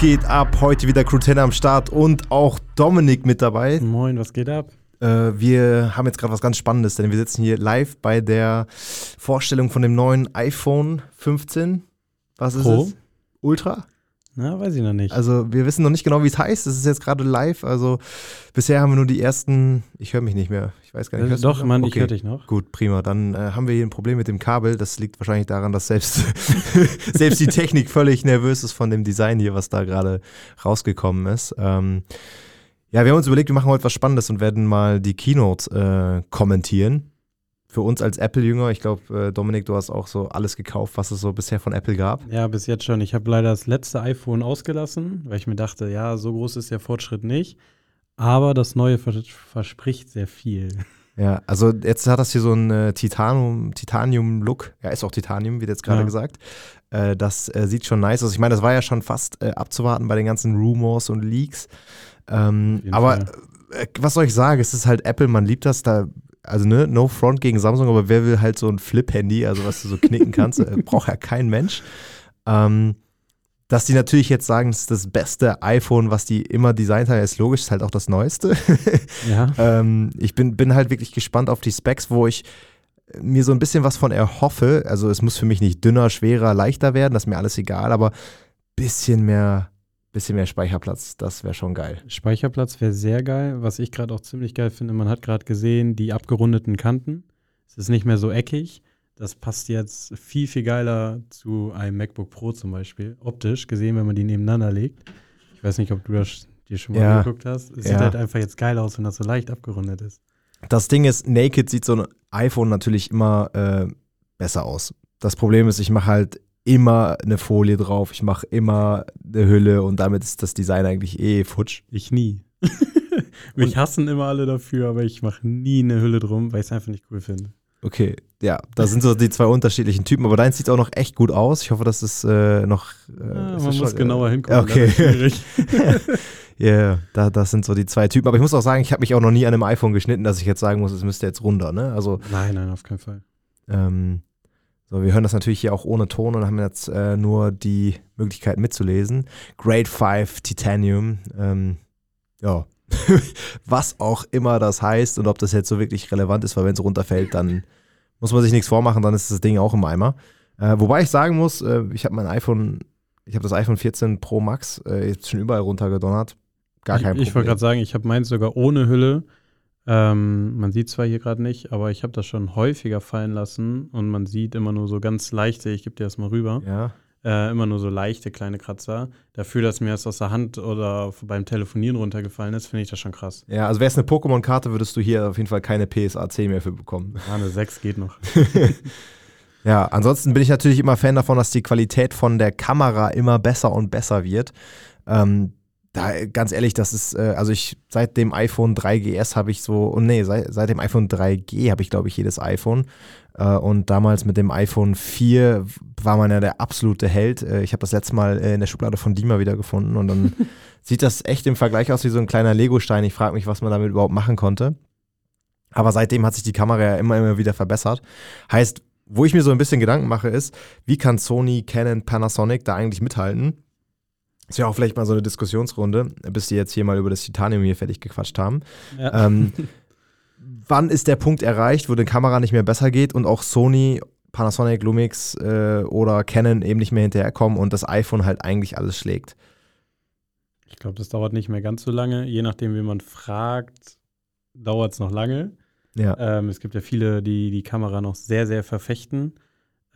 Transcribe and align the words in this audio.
geht 0.00 0.24
ab? 0.24 0.62
Heute 0.62 0.88
wieder 0.88 1.04
Crew 1.04 1.18
10 1.18 1.38
am 1.38 1.52
Start 1.52 1.90
und 1.90 2.30
auch 2.30 2.58
Dominik 2.74 3.26
mit 3.26 3.42
dabei. 3.42 3.80
Moin, 3.80 4.18
was 4.18 4.32
geht 4.32 4.48
ab? 4.48 4.72
Äh, 5.00 5.06
wir 5.06 5.94
haben 5.94 6.06
jetzt 6.06 6.16
gerade 6.16 6.32
was 6.32 6.40
ganz 6.40 6.56
Spannendes, 6.56 6.94
denn 6.94 7.10
wir 7.10 7.18
sitzen 7.18 7.42
hier 7.42 7.58
live 7.58 7.98
bei 7.98 8.22
der 8.22 8.66
Vorstellung 8.70 9.68
von 9.68 9.82
dem 9.82 9.94
neuen 9.94 10.34
iPhone 10.34 11.02
15. 11.18 11.82
Was 12.38 12.54
ist 12.54 12.62
Pro? 12.62 12.84
es? 12.84 12.96
Ultra? 13.42 13.84
Na, 14.36 14.58
weiß 14.60 14.76
ich 14.76 14.82
noch 14.82 14.92
nicht. 14.92 15.12
Also 15.12 15.52
wir 15.52 15.66
wissen 15.66 15.82
noch 15.82 15.90
nicht 15.90 16.04
genau, 16.04 16.22
wie 16.22 16.28
es 16.28 16.38
heißt. 16.38 16.66
Es 16.66 16.76
ist 16.76 16.86
jetzt 16.86 17.02
gerade 17.02 17.24
live. 17.24 17.64
Also 17.64 17.98
bisher 18.54 18.80
haben 18.80 18.92
wir 18.92 18.96
nur 18.96 19.06
die 19.06 19.20
ersten. 19.20 19.82
Ich 19.98 20.14
höre 20.14 20.20
mich 20.20 20.36
nicht 20.36 20.50
mehr. 20.50 20.72
Ich 20.84 20.94
weiß 20.94 21.10
gar 21.10 21.18
nicht. 21.18 21.36
Du 21.36 21.40
Doch? 21.40 21.64
Mann, 21.64 21.82
ich 21.82 21.88
Okay. 21.88 22.00
höre 22.00 22.06
dich 22.06 22.22
noch. 22.22 22.46
Gut, 22.46 22.70
prima. 22.70 23.02
Dann 23.02 23.34
äh, 23.34 23.38
haben 23.38 23.66
wir 23.66 23.74
hier 23.74 23.84
ein 23.84 23.90
Problem 23.90 24.18
mit 24.18 24.28
dem 24.28 24.38
Kabel. 24.38 24.76
Das 24.76 25.00
liegt 25.00 25.18
wahrscheinlich 25.18 25.46
daran, 25.46 25.72
dass 25.72 25.88
selbst, 25.88 26.14
selbst 27.12 27.40
die 27.40 27.48
Technik 27.48 27.90
völlig 27.90 28.24
nervös 28.24 28.62
ist 28.62 28.72
von 28.72 28.88
dem 28.90 29.02
Design 29.02 29.40
hier, 29.40 29.54
was 29.54 29.68
da 29.68 29.84
gerade 29.84 30.20
rausgekommen 30.64 31.26
ist. 31.26 31.54
Ähm, 31.58 32.04
ja, 32.92 33.04
wir 33.04 33.10
haben 33.10 33.18
uns 33.18 33.26
überlegt, 33.26 33.48
wir 33.50 33.54
machen 33.54 33.68
heute 33.70 33.84
was 33.84 33.92
Spannendes 33.92 34.30
und 34.30 34.40
werden 34.40 34.64
mal 34.64 35.00
die 35.00 35.14
Keynote 35.14 36.22
äh, 36.22 36.26
kommentieren. 36.30 37.10
Für 37.72 37.82
uns 37.82 38.02
als 38.02 38.18
Apple-Jünger, 38.18 38.70
ich 38.70 38.80
glaube, 38.80 39.28
äh, 39.28 39.32
Dominik, 39.32 39.64
du 39.64 39.76
hast 39.76 39.90
auch 39.90 40.08
so 40.08 40.28
alles 40.28 40.56
gekauft, 40.56 40.96
was 40.96 41.12
es 41.12 41.20
so 41.20 41.32
bisher 41.32 41.60
von 41.60 41.72
Apple 41.72 41.94
gab. 41.94 42.20
Ja, 42.32 42.48
bis 42.48 42.66
jetzt 42.66 42.82
schon. 42.82 43.00
Ich 43.00 43.14
habe 43.14 43.30
leider 43.30 43.50
das 43.50 43.68
letzte 43.68 44.00
iPhone 44.02 44.42
ausgelassen, 44.42 45.22
weil 45.26 45.36
ich 45.38 45.46
mir 45.46 45.54
dachte, 45.54 45.88
ja, 45.88 46.16
so 46.16 46.32
groß 46.32 46.56
ist 46.56 46.72
der 46.72 46.80
Fortschritt 46.80 47.22
nicht. 47.22 47.56
Aber 48.16 48.54
das 48.54 48.74
neue 48.74 48.98
vers 48.98 49.16
verspricht 49.28 50.10
sehr 50.10 50.26
viel. 50.26 50.68
Ja, 51.16 51.42
also 51.46 51.70
jetzt 51.72 52.06
hat 52.08 52.18
das 52.18 52.32
hier 52.32 52.40
so 52.40 52.52
einen 52.52 52.70
äh, 52.70 52.92
Titanium, 52.92 53.72
Titanium-Look. 53.74 54.74
Ja, 54.82 54.90
ist 54.90 55.04
auch 55.04 55.10
Titanium, 55.12 55.60
wie 55.60 55.66
jetzt 55.66 55.82
gerade 55.82 56.00
Ja. 56.00 56.04
gesagt. 56.04 56.38
Äh, 56.90 57.14
das 57.14 57.48
äh, 57.54 57.66
sieht 57.68 57.86
schon 57.86 58.00
nice 58.00 58.24
aus. 58.24 58.32
Ich 58.32 58.38
meine, 58.38 58.54
das 58.54 58.62
war 58.62 58.72
ja 58.72 58.82
schon 58.82 59.02
fast 59.02 59.40
äh, 59.42 59.50
abzuwarten 59.50 60.08
bei 60.08 60.16
den 60.16 60.26
ganzen 60.26 60.56
Rumors 60.56 61.08
und 61.08 61.22
Leaks. 61.22 61.68
Ähm, 62.28 62.82
aber 62.90 63.18
äh, 63.70 63.86
was 64.00 64.14
soll 64.14 64.24
ich 64.24 64.34
sagen? 64.34 64.60
Es 64.60 64.74
ist 64.74 64.86
halt 64.86 65.04
Apple, 65.04 65.28
man 65.28 65.44
liebt 65.46 65.66
das 65.66 65.82
da. 65.82 66.06
Also, 66.42 66.66
ne, 66.66 66.86
no 66.86 67.08
front 67.08 67.40
gegen 67.40 67.58
Samsung, 67.58 67.88
aber 67.88 68.08
wer 68.08 68.24
will 68.24 68.40
halt 68.40 68.58
so 68.58 68.68
ein 68.68 68.78
Flip-Handy, 68.78 69.46
also 69.46 69.64
was 69.64 69.82
du 69.82 69.88
so 69.88 69.96
knicken 69.96 70.32
kannst, 70.32 70.58
äh, 70.60 70.76
braucht 70.84 71.08
ja 71.08 71.16
kein 71.16 71.48
Mensch. 71.48 71.82
Ähm, 72.46 72.96
dass 73.68 73.84
die 73.84 73.94
natürlich 73.94 74.28
jetzt 74.28 74.46
sagen, 74.46 74.70
es 74.70 74.80
ist 74.80 74.90
das 74.90 75.06
beste 75.06 75.62
iPhone, 75.62 76.10
was 76.10 76.24
die 76.24 76.42
immer 76.42 76.72
designt 76.72 77.08
haben, 77.08 77.20
ist 77.20 77.38
logisch, 77.38 77.60
ist 77.60 77.70
halt 77.70 77.84
auch 77.84 77.90
das 77.90 78.08
neueste. 78.08 78.56
Ja. 79.28 79.46
Ähm, 79.58 80.10
ich 80.18 80.34
bin, 80.34 80.56
bin 80.56 80.74
halt 80.74 80.90
wirklich 80.90 81.12
gespannt 81.12 81.50
auf 81.50 81.60
die 81.60 81.70
Specs, 81.70 82.10
wo 82.10 82.26
ich 82.26 82.44
mir 83.20 83.44
so 83.44 83.52
ein 83.52 83.58
bisschen 83.58 83.84
was 83.84 83.96
von 83.96 84.10
erhoffe. 84.10 84.84
Also 84.86 85.08
es 85.10 85.22
muss 85.22 85.36
für 85.36 85.46
mich 85.46 85.60
nicht 85.60 85.84
dünner, 85.84 86.10
schwerer, 86.10 86.54
leichter 86.54 86.94
werden, 86.94 87.14
das 87.14 87.24
ist 87.24 87.26
mir 87.28 87.36
alles 87.36 87.58
egal, 87.58 87.92
aber 87.92 88.12
bisschen 88.76 89.24
mehr, 89.24 89.70
bisschen 90.12 90.36
mehr 90.36 90.46
Speicherplatz, 90.46 91.16
das 91.16 91.44
wäre 91.44 91.54
schon 91.54 91.74
geil. 91.74 91.98
Speicherplatz 92.08 92.80
wäre 92.80 92.92
sehr 92.92 93.22
geil. 93.22 93.62
Was 93.62 93.78
ich 93.78 93.92
gerade 93.92 94.12
auch 94.12 94.20
ziemlich 94.20 94.54
geil 94.54 94.70
finde, 94.70 94.92
man 94.94 95.08
hat 95.08 95.22
gerade 95.22 95.44
gesehen, 95.44 95.94
die 95.96 96.12
abgerundeten 96.12 96.76
Kanten. 96.76 97.24
Es 97.68 97.78
ist 97.78 97.88
nicht 97.88 98.04
mehr 98.04 98.18
so 98.18 98.30
eckig. 98.30 98.82
Das 99.16 99.34
passt 99.34 99.68
jetzt 99.68 100.16
viel, 100.18 100.46
viel 100.48 100.62
geiler 100.62 101.20
zu 101.30 101.72
einem 101.72 101.96
MacBook 101.98 102.30
Pro 102.30 102.52
zum 102.52 102.70
Beispiel. 102.72 103.16
Optisch 103.20 103.66
gesehen, 103.66 103.94
wenn 103.96 104.06
man 104.06 104.16
die 104.16 104.24
nebeneinander 104.24 104.72
legt. 104.72 105.04
Ich 105.54 105.62
weiß 105.62 105.78
nicht, 105.78 105.92
ob 105.92 106.02
du 106.04 106.12
das 106.14 106.48
dir 106.68 106.78
schon 106.78 106.94
mal 106.96 107.02
Ja. 107.02 107.18
angeguckt 107.18 107.44
hast. 107.44 107.70
Es 107.76 107.84
Ja. 107.84 107.90
sieht 107.92 107.98
halt 108.00 108.16
einfach 108.16 108.38
jetzt 108.40 108.56
geil 108.56 108.78
aus, 108.78 108.96
wenn 108.96 109.04
das 109.04 109.16
so 109.16 109.24
leicht 109.24 109.50
abgerundet 109.50 110.00
ist. 110.00 110.20
Das 110.68 110.88
Ding 110.88 111.04
ist, 111.04 111.28
Naked 111.28 111.70
sieht 111.70 111.84
so 111.84 111.94
ein 111.96 112.06
iPhone 112.30 112.68
natürlich 112.68 113.10
immer 113.10 113.50
äh, 113.54 113.86
besser 114.38 114.64
aus. 114.64 114.94
Das 115.18 115.36
Problem 115.36 115.68
ist, 115.68 115.78
ich 115.80 115.90
mache 115.90 116.06
halt 116.06 116.40
immer 116.74 117.16
eine 117.22 117.38
Folie 117.38 117.76
drauf, 117.76 118.12
ich 118.12 118.22
mache 118.22 118.46
immer 118.46 119.04
eine 119.24 119.46
Hülle 119.46 119.82
und 119.82 119.96
damit 120.00 120.22
ist 120.24 120.42
das 120.42 120.54
Design 120.54 120.86
eigentlich 120.86 121.18
eh 121.20 121.44
futsch. 121.44 121.82
Ich 121.90 122.10
nie. 122.10 122.40
Mich 123.56 123.76
hassen 123.76 124.06
immer 124.08 124.24
alle 124.26 124.46
dafür, 124.46 124.88
aber 124.88 125.02
ich 125.02 125.22
mache 125.22 125.46
nie 125.46 125.80
eine 125.80 126.00
Hülle 126.00 126.20
drum, 126.20 126.52
weil 126.52 126.60
ich 126.60 126.66
es 126.66 126.72
einfach 126.72 126.88
nicht 126.88 127.04
cool 127.10 127.20
finde. 127.20 127.50
Okay, 127.82 128.14
ja, 128.42 128.58
da 128.74 128.86
sind 128.86 129.02
so 129.02 129.14
die 129.14 129.30
zwei 129.30 129.46
unterschiedlichen 129.46 130.04
Typen, 130.04 130.26
aber 130.26 130.36
deins 130.36 130.58
sieht 130.58 130.68
auch 130.68 130.76
noch 130.76 130.90
echt 130.94 131.14
gut 131.16 131.30
aus. 131.30 131.62
Ich 131.62 131.70
hoffe, 131.70 131.84
dass 131.84 132.02
es 132.02 132.24
äh, 132.24 132.66
noch. 132.66 132.90
Äh, 133.18 133.22
Ah, 133.24 133.56
ist 133.56 133.64
man 133.64 133.76
muss 133.78 133.88
schon- 133.90 133.96
genauer 133.98 134.28
äh, 134.28 134.30
hingucken. 134.32 134.58
Okay. 134.60 135.32
Ja, 136.58 136.98
da, 137.14 137.30
das 137.30 137.50
sind 137.50 137.64
so 137.64 137.74
die 137.74 137.86
zwei 137.86 138.06
Typen. 138.08 138.28
Aber 138.28 138.36
ich 138.36 138.42
muss 138.42 138.52
auch 138.52 138.60
sagen, 138.60 138.82
ich 138.82 138.92
habe 138.92 139.00
mich 139.00 139.14
auch 139.14 139.20
noch 139.20 139.30
nie 139.30 139.46
an 139.46 139.54
einem 139.54 139.62
iPhone 139.62 139.94
geschnitten, 139.94 140.24
dass 140.24 140.38
ich 140.40 140.46
jetzt 140.46 140.60
sagen 140.60 140.82
muss, 140.82 140.92
es 140.92 141.02
müsste 141.02 141.24
jetzt 141.26 141.42
runter. 141.42 141.72
Ne? 141.72 141.94
Also, 141.94 142.20
nein, 142.30 142.54
nein, 142.54 142.68
auf 142.68 142.82
keinen 142.82 142.98
Fall. 142.98 143.22
ähm, 143.70 144.20
so, 144.90 145.04
wir 145.04 145.12
hören 145.12 145.22
das 145.22 145.32
natürlich 145.32 145.60
hier 145.60 145.72
auch 145.72 145.84
ohne 145.84 146.08
Ton 146.08 146.34
und 146.34 146.44
haben 146.44 146.58
jetzt 146.58 146.88
äh, 146.88 147.16
nur 147.16 147.52
die 147.52 147.94
Möglichkeit 148.16 148.58
mitzulesen. 148.58 149.26
Grade 149.56 149.88
5 149.88 150.40
Titanium. 150.40 151.20
Ähm, 151.38 151.76
ja. 152.40 152.66
Was 153.66 154.00
auch 154.00 154.24
immer 154.32 154.58
das 154.58 154.82
heißt 154.82 155.20
und 155.20 155.28
ob 155.28 155.38
das 155.38 155.52
jetzt 155.52 155.68
so 155.68 155.78
wirklich 155.78 156.10
relevant 156.10 156.42
ist, 156.42 156.56
weil 156.56 156.64
wenn 156.64 156.72
es 156.72 156.82
runterfällt, 156.82 157.34
dann 157.34 157.62
muss 158.18 158.32
man 158.32 158.42
sich 158.42 158.50
nichts 158.50 158.66
vormachen, 158.66 159.00
dann 159.00 159.14
ist 159.14 159.30
das 159.30 159.40
Ding 159.40 159.58
auch 159.58 159.74
im 159.74 159.84
Eimer. 159.84 160.16
Äh, 160.58 160.74
wobei 160.78 161.02
ich 161.02 161.08
sagen 161.08 161.36
muss, 161.36 161.62
äh, 161.62 161.84
ich 161.92 162.04
habe 162.04 162.16
mein 162.16 162.26
iPhone, 162.26 162.80
ich 163.24 163.36
habe 163.36 163.44
das 163.44 163.52
iPhone 163.52 163.76
14 163.76 164.20
Pro 164.20 164.40
Max 164.40 164.78
äh, 164.86 165.06
jetzt 165.06 165.30
schon 165.30 165.38
überall 165.38 165.60
runtergedonnert. 165.60 166.36
Gar 166.84 166.98
kein 166.98 167.14
ich, 167.14 167.22
ich 167.22 167.28
wollte 167.28 167.32
Problem. 167.32 167.46
gerade 167.46 167.60
sagen, 167.60 167.80
ich 167.80 167.94
habe 167.94 168.08
meins 168.08 168.28
sogar 168.28 168.56
ohne 168.56 168.88
Hülle. 168.88 169.22
Ähm, 169.86 170.56
man 170.58 170.72
sieht 170.72 170.88
zwar 170.88 171.06
hier 171.06 171.18
gerade 171.18 171.42
nicht, 171.42 171.72
aber 171.72 171.90
ich 171.90 172.02
habe 172.02 172.12
das 172.12 172.26
schon 172.26 172.54
häufiger 172.54 173.00
fallen 173.00 173.32
lassen 173.32 173.88
und 173.92 174.08
man 174.08 174.26
sieht 174.26 174.54
immer 174.54 174.72
nur 174.72 174.88
so 174.88 175.00
ganz 175.00 175.32
leichte, 175.32 175.70
ich 175.70 175.82
gebe 175.84 175.96
dir 175.96 176.04
das 176.04 176.18
mal 176.18 176.28
rüber, 176.28 176.60
Ja. 176.66 176.92
äh, 177.24 177.50
immer 177.50 177.66
nur 177.66 177.78
so 177.78 177.88
leichte 177.88 178.30
kleine 178.30 178.58
Kratzer. 178.58 179.08
Dafür, 179.32 179.62
dass 179.62 179.80
mir 179.80 179.90
das 179.90 180.06
aus 180.06 180.18
der 180.18 180.30
Hand 180.30 180.58
oder 180.58 181.12
beim 181.22 181.44
Telefonieren 181.46 181.96
runtergefallen 181.96 182.52
ist, 182.54 182.66
finde 182.66 182.82
ich 182.82 182.90
das 182.90 182.98
schon 182.98 183.12
krass. 183.12 183.44
Ja, 183.48 183.66
also 183.68 183.80
wäre 183.80 183.88
es 183.88 183.96
eine 183.98 184.06
Pokémon-Karte, 184.06 184.70
würdest 184.70 184.96
du 184.96 185.00
hier 185.00 185.28
auf 185.30 185.38
jeden 185.38 185.48
Fall 185.48 185.60
keine 185.62 185.86
PSA 185.86 186.28
10 186.28 186.50
mehr 186.50 186.60
für 186.60 186.72
bekommen. 186.72 187.14
Ja, 187.28 187.34
eine 187.36 187.48
6 187.48 187.80
geht 187.80 187.98
noch. 187.98 188.18
Ja, 189.62 189.84
ansonsten 189.86 190.32
bin 190.32 190.42
ich 190.42 190.48
natürlich 190.48 190.78
immer 190.78 190.96
Fan 190.96 191.14
davon, 191.16 191.36
dass 191.36 191.50
die 191.50 191.62
Qualität 191.62 192.14
von 192.14 192.38
der 192.38 192.50
Kamera 192.50 193.08
immer 193.08 193.38
besser 193.38 193.70
und 193.72 193.90
besser 193.90 194.24
wird. 194.24 194.52
Ähm, 195.06 195.52
da, 195.92 196.24
ganz 196.24 196.52
ehrlich, 196.52 196.72
das 196.72 196.92
ist, 196.92 197.14
äh, 197.14 197.34
also 197.36 197.50
ich, 197.50 197.76
seit 197.88 198.16
dem 198.16 198.32
iPhone 198.32 198.76
3GS 198.76 199.34
habe 199.34 199.50
ich 199.50 199.62
so, 199.62 199.86
und 199.86 200.06
nee, 200.06 200.22
seit, 200.22 200.52
seit 200.54 200.68
dem 200.68 200.78
iPhone 200.78 201.08
3G 201.08 201.70
habe 201.70 201.82
ich, 201.82 201.90
glaube 201.90 202.06
ich, 202.06 202.16
jedes 202.16 202.38
iPhone. 202.38 202.86
Äh, 203.34 203.56
und 203.56 203.90
damals 203.90 204.24
mit 204.24 204.36
dem 204.36 204.52
iPhone 204.52 204.94
4 204.94 205.66
war 206.02 206.16
man 206.16 206.30
ja 206.30 206.38
der 206.38 206.60
absolute 206.60 207.08
Held. 207.08 207.42
Äh, 207.42 207.62
ich 207.62 207.72
habe 207.72 207.80
das 207.80 207.90
letzte 207.92 208.14
Mal 208.14 208.38
äh, 208.38 208.54
in 208.54 208.60
der 208.60 208.68
Schublade 208.68 208.96
von 208.96 209.14
Dima 209.14 209.40
wiedergefunden 209.40 209.96
und 209.96 210.06
dann 210.06 210.32
sieht 210.82 211.02
das 211.02 211.24
echt 211.24 211.46
im 211.48 211.56
Vergleich 211.56 211.90
aus 211.90 212.04
wie 212.04 212.08
so 212.08 212.20
ein 212.20 212.26
kleiner 212.26 212.54
Lego-Stein. 212.54 213.02
Ich 213.02 213.14
frage 213.14 213.34
mich, 213.34 213.48
was 213.48 213.60
man 213.60 213.72
damit 213.72 213.90
überhaupt 213.90 214.14
machen 214.14 214.36
konnte. 214.36 214.76
Aber 215.72 215.90
seitdem 215.90 216.24
hat 216.24 216.34
sich 216.34 216.44
die 216.44 216.52
Kamera 216.52 216.82
ja 216.82 216.96
immer, 216.96 217.18
immer 217.18 217.38
wieder 217.38 217.54
verbessert. 217.54 218.00
Heißt, 218.50 218.82
wo 219.06 219.24
ich 219.24 219.34
mir 219.34 219.42
so 219.42 219.50
ein 219.50 219.58
bisschen 219.58 219.80
Gedanken 219.80 220.06
mache, 220.06 220.28
ist, 220.28 220.56
wie 220.84 220.98
kann 220.98 221.18
Sony, 221.18 221.62
Canon, 221.62 222.02
Panasonic 222.04 222.64
da 222.64 222.76
eigentlich 222.76 223.00
mithalten? 223.00 223.64
Ist 224.50 224.58
ja 224.58 224.66
auch 224.66 224.74
vielleicht 224.74 224.96
mal 224.96 225.06
so 225.06 225.12
eine 225.12 225.22
Diskussionsrunde, 225.22 226.06
bis 226.28 226.48
die 226.48 226.56
jetzt 226.56 226.72
hier 226.72 226.84
mal 226.84 226.98
über 226.98 227.08
das 227.08 227.22
Titanium 227.22 227.62
hier 227.62 227.76
fertig 227.76 228.00
gequatscht 228.00 228.36
haben. 228.36 228.62
Ja. 228.98 229.26
Ähm, 229.26 229.52
wann 230.66 230.90
ist 230.90 231.06
der 231.06 231.14
Punkt 231.14 231.44
erreicht, 231.44 231.88
wo 231.88 231.94
die 231.94 232.04
Kamera 232.04 232.40
nicht 232.40 232.52
mehr 232.52 232.64
besser 232.64 232.90
geht 232.90 233.14
und 233.14 233.26
auch 233.26 233.42
Sony, 233.42 234.00
Panasonic, 234.32 234.82
Lumix 234.82 235.36
äh, 235.36 235.84
oder 235.84 236.24
Canon 236.24 236.62
eben 236.62 236.80
nicht 236.80 236.90
mehr 236.90 237.02
hinterherkommen 237.02 237.58
und 237.58 237.72
das 237.72 237.88
iPhone 237.88 238.24
halt 238.24 238.44
eigentlich 238.44 238.76
alles 238.76 238.98
schlägt? 238.98 239.36
Ich 240.66 240.76
glaube, 240.76 240.98
das 240.98 241.10
dauert 241.10 241.32
nicht 241.32 241.48
mehr 241.48 241.62
ganz 241.62 241.84
so 241.84 241.92
lange. 241.92 242.24
Je 242.24 242.42
nachdem, 242.42 242.74
wie 242.74 242.82
man 242.82 243.00
fragt, 243.00 243.98
dauert 244.54 244.94
es 244.94 244.98
noch 244.98 245.12
lange. 245.12 245.52
Ja. 245.94 246.16
Ähm, 246.18 246.48
es 246.48 246.58
gibt 246.58 246.74
ja 246.74 246.80
viele, 246.80 247.22
die 247.22 247.52
die 247.52 247.62
Kamera 247.62 248.00
noch 248.00 248.16
sehr, 248.16 248.48
sehr 248.48 248.64
verfechten. 248.64 249.34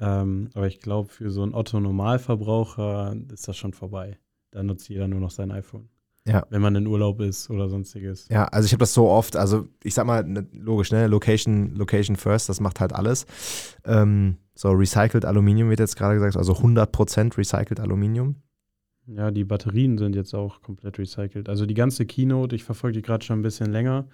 Ähm, 0.01 0.51
aber 0.55 0.69
ich 0.69 0.79
glaube, 0.79 1.09
für 1.09 1.31
so 1.31 1.43
einen 1.43 1.55
Otto-Normalverbraucher 1.55 3.17
ist 3.33 3.49
das 3.49 3.57
schon 3.57 3.73
vorbei. 3.73 4.19
Da 4.55 4.63
nutzt 4.63 4.89
jeder 4.89 5.09
nur 5.09 5.19
noch 5.19 5.33
sein 5.33 5.51
iPhone. 5.51 5.89
Ja. 6.27 6.47
Wenn 6.49 6.63
man 6.63 6.75
in 6.77 6.87
Urlaub 6.87 7.21
ist 7.21 7.51
oder 7.51 7.69
sonstiges. 7.69 8.29
Ja, 8.31 8.45
also 8.45 8.65
ich 8.65 8.73
habe 8.73 8.81
das 8.81 8.95
so 8.95 9.09
oft, 9.09 9.37
also 9.37 9.69
ich 9.83 9.93
sag 9.93 10.07
mal, 10.07 10.25
ne, 10.25 10.47
logisch, 10.53 10.91
ne, 10.91 11.07
Location, 11.07 11.75
Location 11.75 12.17
first, 12.17 12.49
das 12.49 12.61
macht 12.61 12.81
halt 12.81 12.95
alles. 12.95 13.27
Ähm, 13.85 14.37
so, 14.55 14.71
recycled 14.71 15.25
Aluminium 15.25 15.69
wird 15.69 15.81
jetzt 15.81 15.97
gerade 15.97 16.15
gesagt, 16.15 16.37
also 16.37 16.55
100% 16.55 17.37
recycled 17.37 17.81
Aluminium. 17.81 18.37
Ja, 19.07 19.33
die 19.33 19.45
Batterien 19.45 19.99
sind 19.99 20.15
jetzt 20.15 20.35
auch 20.35 20.63
komplett 20.63 20.99
recycelt. 20.99 21.49
Also 21.49 21.67
die 21.67 21.75
ganze 21.75 22.07
Keynote, 22.07 22.57
ich 22.57 22.65
verfolge 22.65 22.99
die 22.99 23.03
gerade 23.03 23.25
schon 23.25 23.41
ein 23.41 23.43
bisschen 23.43 23.71
länger. 23.71 24.07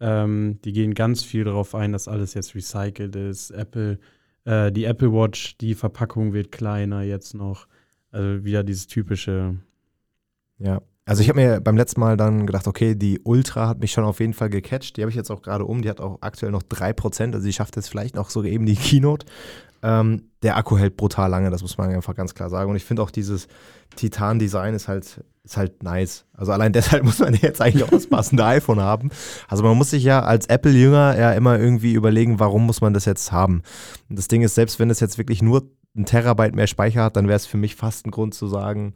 Ähm, 0.00 0.58
die 0.64 0.72
gehen 0.72 0.94
ganz 0.94 1.22
viel 1.22 1.44
darauf 1.44 1.74
ein, 1.74 1.92
dass 1.92 2.08
alles 2.08 2.34
jetzt 2.34 2.54
recycelt 2.54 3.14
ist. 3.14 3.50
Apple, 3.50 4.00
äh, 4.44 4.72
die 4.72 4.84
Apple 4.84 5.12
Watch, 5.12 5.58
die 5.58 5.74
Verpackung 5.74 6.32
wird 6.32 6.50
kleiner 6.50 7.02
jetzt 7.02 7.34
noch. 7.34 7.68
Also 8.10 8.44
wieder 8.44 8.64
dieses 8.64 8.88
typische. 8.88 9.56
Ja. 10.62 10.80
Also 11.04 11.22
ich 11.22 11.28
habe 11.28 11.40
mir 11.40 11.60
beim 11.60 11.76
letzten 11.76 12.00
Mal 12.00 12.16
dann 12.16 12.46
gedacht, 12.46 12.68
okay, 12.68 12.94
die 12.94 13.20
Ultra 13.24 13.68
hat 13.68 13.80
mich 13.80 13.90
schon 13.90 14.04
auf 14.04 14.20
jeden 14.20 14.34
Fall 14.34 14.50
gecatcht. 14.50 14.96
Die 14.96 15.02
habe 15.02 15.10
ich 15.10 15.16
jetzt 15.16 15.30
auch 15.30 15.42
gerade 15.42 15.64
um. 15.64 15.82
Die 15.82 15.90
hat 15.90 16.00
auch 16.00 16.18
aktuell 16.20 16.52
noch 16.52 16.62
3%. 16.62 17.34
Also 17.34 17.40
sie 17.40 17.52
schafft 17.52 17.74
jetzt 17.76 17.88
vielleicht 17.88 18.14
noch 18.14 18.30
so 18.30 18.44
eben 18.44 18.66
die 18.66 18.76
Keynote. 18.76 19.26
Ähm, 19.82 20.30
der 20.44 20.56
Akku 20.56 20.78
hält 20.78 20.96
brutal 20.96 21.28
lange, 21.28 21.50
das 21.50 21.62
muss 21.62 21.76
man 21.76 21.90
einfach 21.90 22.14
ganz 22.14 22.34
klar 22.34 22.48
sagen. 22.50 22.70
Und 22.70 22.76
ich 22.76 22.84
finde 22.84 23.02
auch 23.02 23.10
dieses 23.10 23.48
Titan-Design 23.96 24.74
ist 24.74 24.86
halt, 24.86 25.24
ist 25.42 25.56
halt 25.56 25.82
nice. 25.82 26.24
Also 26.34 26.52
allein 26.52 26.72
deshalb 26.72 27.02
muss 27.02 27.18
man 27.18 27.34
jetzt 27.34 27.60
eigentlich 27.60 27.82
auch 27.82 27.90
das 27.90 28.06
passende 28.06 28.44
iPhone 28.44 28.80
haben. 28.80 29.10
Also 29.48 29.64
man 29.64 29.76
muss 29.76 29.90
sich 29.90 30.04
ja 30.04 30.22
als 30.22 30.46
Apple-Jünger 30.46 31.18
ja 31.18 31.32
immer 31.32 31.58
irgendwie 31.58 31.94
überlegen, 31.94 32.38
warum 32.38 32.64
muss 32.64 32.80
man 32.80 32.94
das 32.94 33.06
jetzt 33.06 33.32
haben. 33.32 33.62
Und 34.08 34.18
das 34.18 34.28
Ding 34.28 34.42
ist, 34.42 34.54
selbst 34.54 34.78
wenn 34.78 34.88
es 34.88 35.00
jetzt 35.00 35.18
wirklich 35.18 35.42
nur 35.42 35.68
ein 35.96 36.06
Terabyte 36.06 36.54
mehr 36.54 36.68
Speicher 36.68 37.02
hat, 37.02 37.16
dann 37.16 37.26
wäre 37.26 37.36
es 37.36 37.46
für 37.46 37.58
mich 37.58 37.74
fast 37.74 38.06
ein 38.06 38.12
Grund 38.12 38.34
zu 38.34 38.46
sagen, 38.46 38.94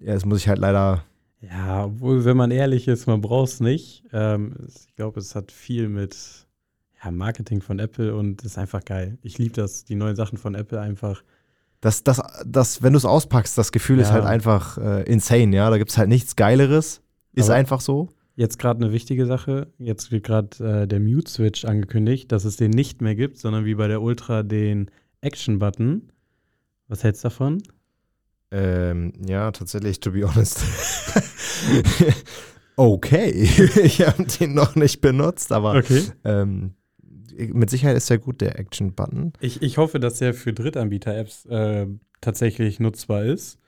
ja, 0.00 0.14
das 0.14 0.24
muss 0.24 0.38
ich 0.38 0.48
halt 0.48 0.58
leider 0.58 1.04
ja, 1.40 1.84
obwohl, 1.84 2.24
wenn 2.24 2.36
man 2.36 2.50
ehrlich 2.50 2.88
ist, 2.88 3.06
man 3.06 3.20
braucht 3.20 3.50
es 3.50 3.60
nicht. 3.60 4.04
Ähm, 4.12 4.54
ich 4.68 4.94
glaube, 4.96 5.20
es 5.20 5.34
hat 5.34 5.52
viel 5.52 5.88
mit 5.88 6.16
ja, 7.02 7.10
Marketing 7.10 7.60
von 7.60 7.78
Apple 7.78 8.14
und 8.14 8.42
ist 8.42 8.58
einfach 8.58 8.84
geil. 8.84 9.18
Ich 9.22 9.38
liebe 9.38 9.54
das, 9.54 9.84
die 9.84 9.94
neuen 9.94 10.16
Sachen 10.16 10.38
von 10.38 10.54
Apple 10.54 10.80
einfach. 10.80 11.22
Das, 11.80 12.02
das, 12.02 12.22
das, 12.44 12.82
wenn 12.82 12.94
du 12.94 12.96
es 12.96 13.04
auspackst, 13.04 13.56
das 13.58 13.70
Gefühl 13.70 13.98
ja. 13.98 14.02
ist 14.02 14.12
halt 14.12 14.24
einfach 14.24 14.78
äh, 14.78 15.02
insane, 15.02 15.54
ja. 15.54 15.68
Da 15.70 15.78
gibt 15.78 15.90
es 15.90 15.98
halt 15.98 16.08
nichts 16.08 16.36
Geileres. 16.36 17.02
Ist 17.32 17.50
Aber 17.50 17.54
einfach 17.54 17.80
so. 17.80 18.08
Jetzt 18.34 18.58
gerade 18.58 18.82
eine 18.82 18.92
wichtige 18.92 19.26
Sache. 19.26 19.68
Jetzt 19.78 20.10
wird 20.10 20.24
gerade 20.24 20.82
äh, 20.82 20.88
der 20.88 21.00
Mute-Switch 21.00 21.64
angekündigt, 21.64 22.32
dass 22.32 22.44
es 22.44 22.56
den 22.56 22.70
nicht 22.70 23.02
mehr 23.02 23.14
gibt, 23.14 23.38
sondern 23.38 23.66
wie 23.66 23.74
bei 23.74 23.88
der 23.88 24.02
Ultra 24.02 24.42
den 24.42 24.90
Action-Button. 25.20 26.10
Was 26.88 27.04
hältst 27.04 27.24
du 27.24 27.28
davon? 27.28 27.62
Ähm, 28.50 29.12
ja, 29.26 29.50
tatsächlich, 29.50 30.00
to 30.00 30.12
be 30.12 30.26
honest. 30.26 30.62
okay, 32.76 33.30
ich 33.82 34.06
habe 34.06 34.24
den 34.24 34.54
noch 34.54 34.76
nicht 34.76 35.00
benutzt, 35.00 35.52
aber 35.52 35.76
okay. 35.76 36.02
ähm, 36.24 36.74
mit 37.36 37.70
Sicherheit 37.70 37.96
ist 37.96 38.08
ja 38.08 38.16
gut, 38.16 38.40
der 38.40 38.58
Action-Button. 38.58 39.32
Ich, 39.40 39.62
ich 39.62 39.78
hoffe, 39.78 40.00
dass 40.00 40.18
der 40.18 40.32
für 40.32 40.52
Drittanbieter-Apps 40.52 41.46
äh, 41.46 41.86
tatsächlich 42.20 42.80
nutzbar 42.80 43.24
ist. 43.24 43.58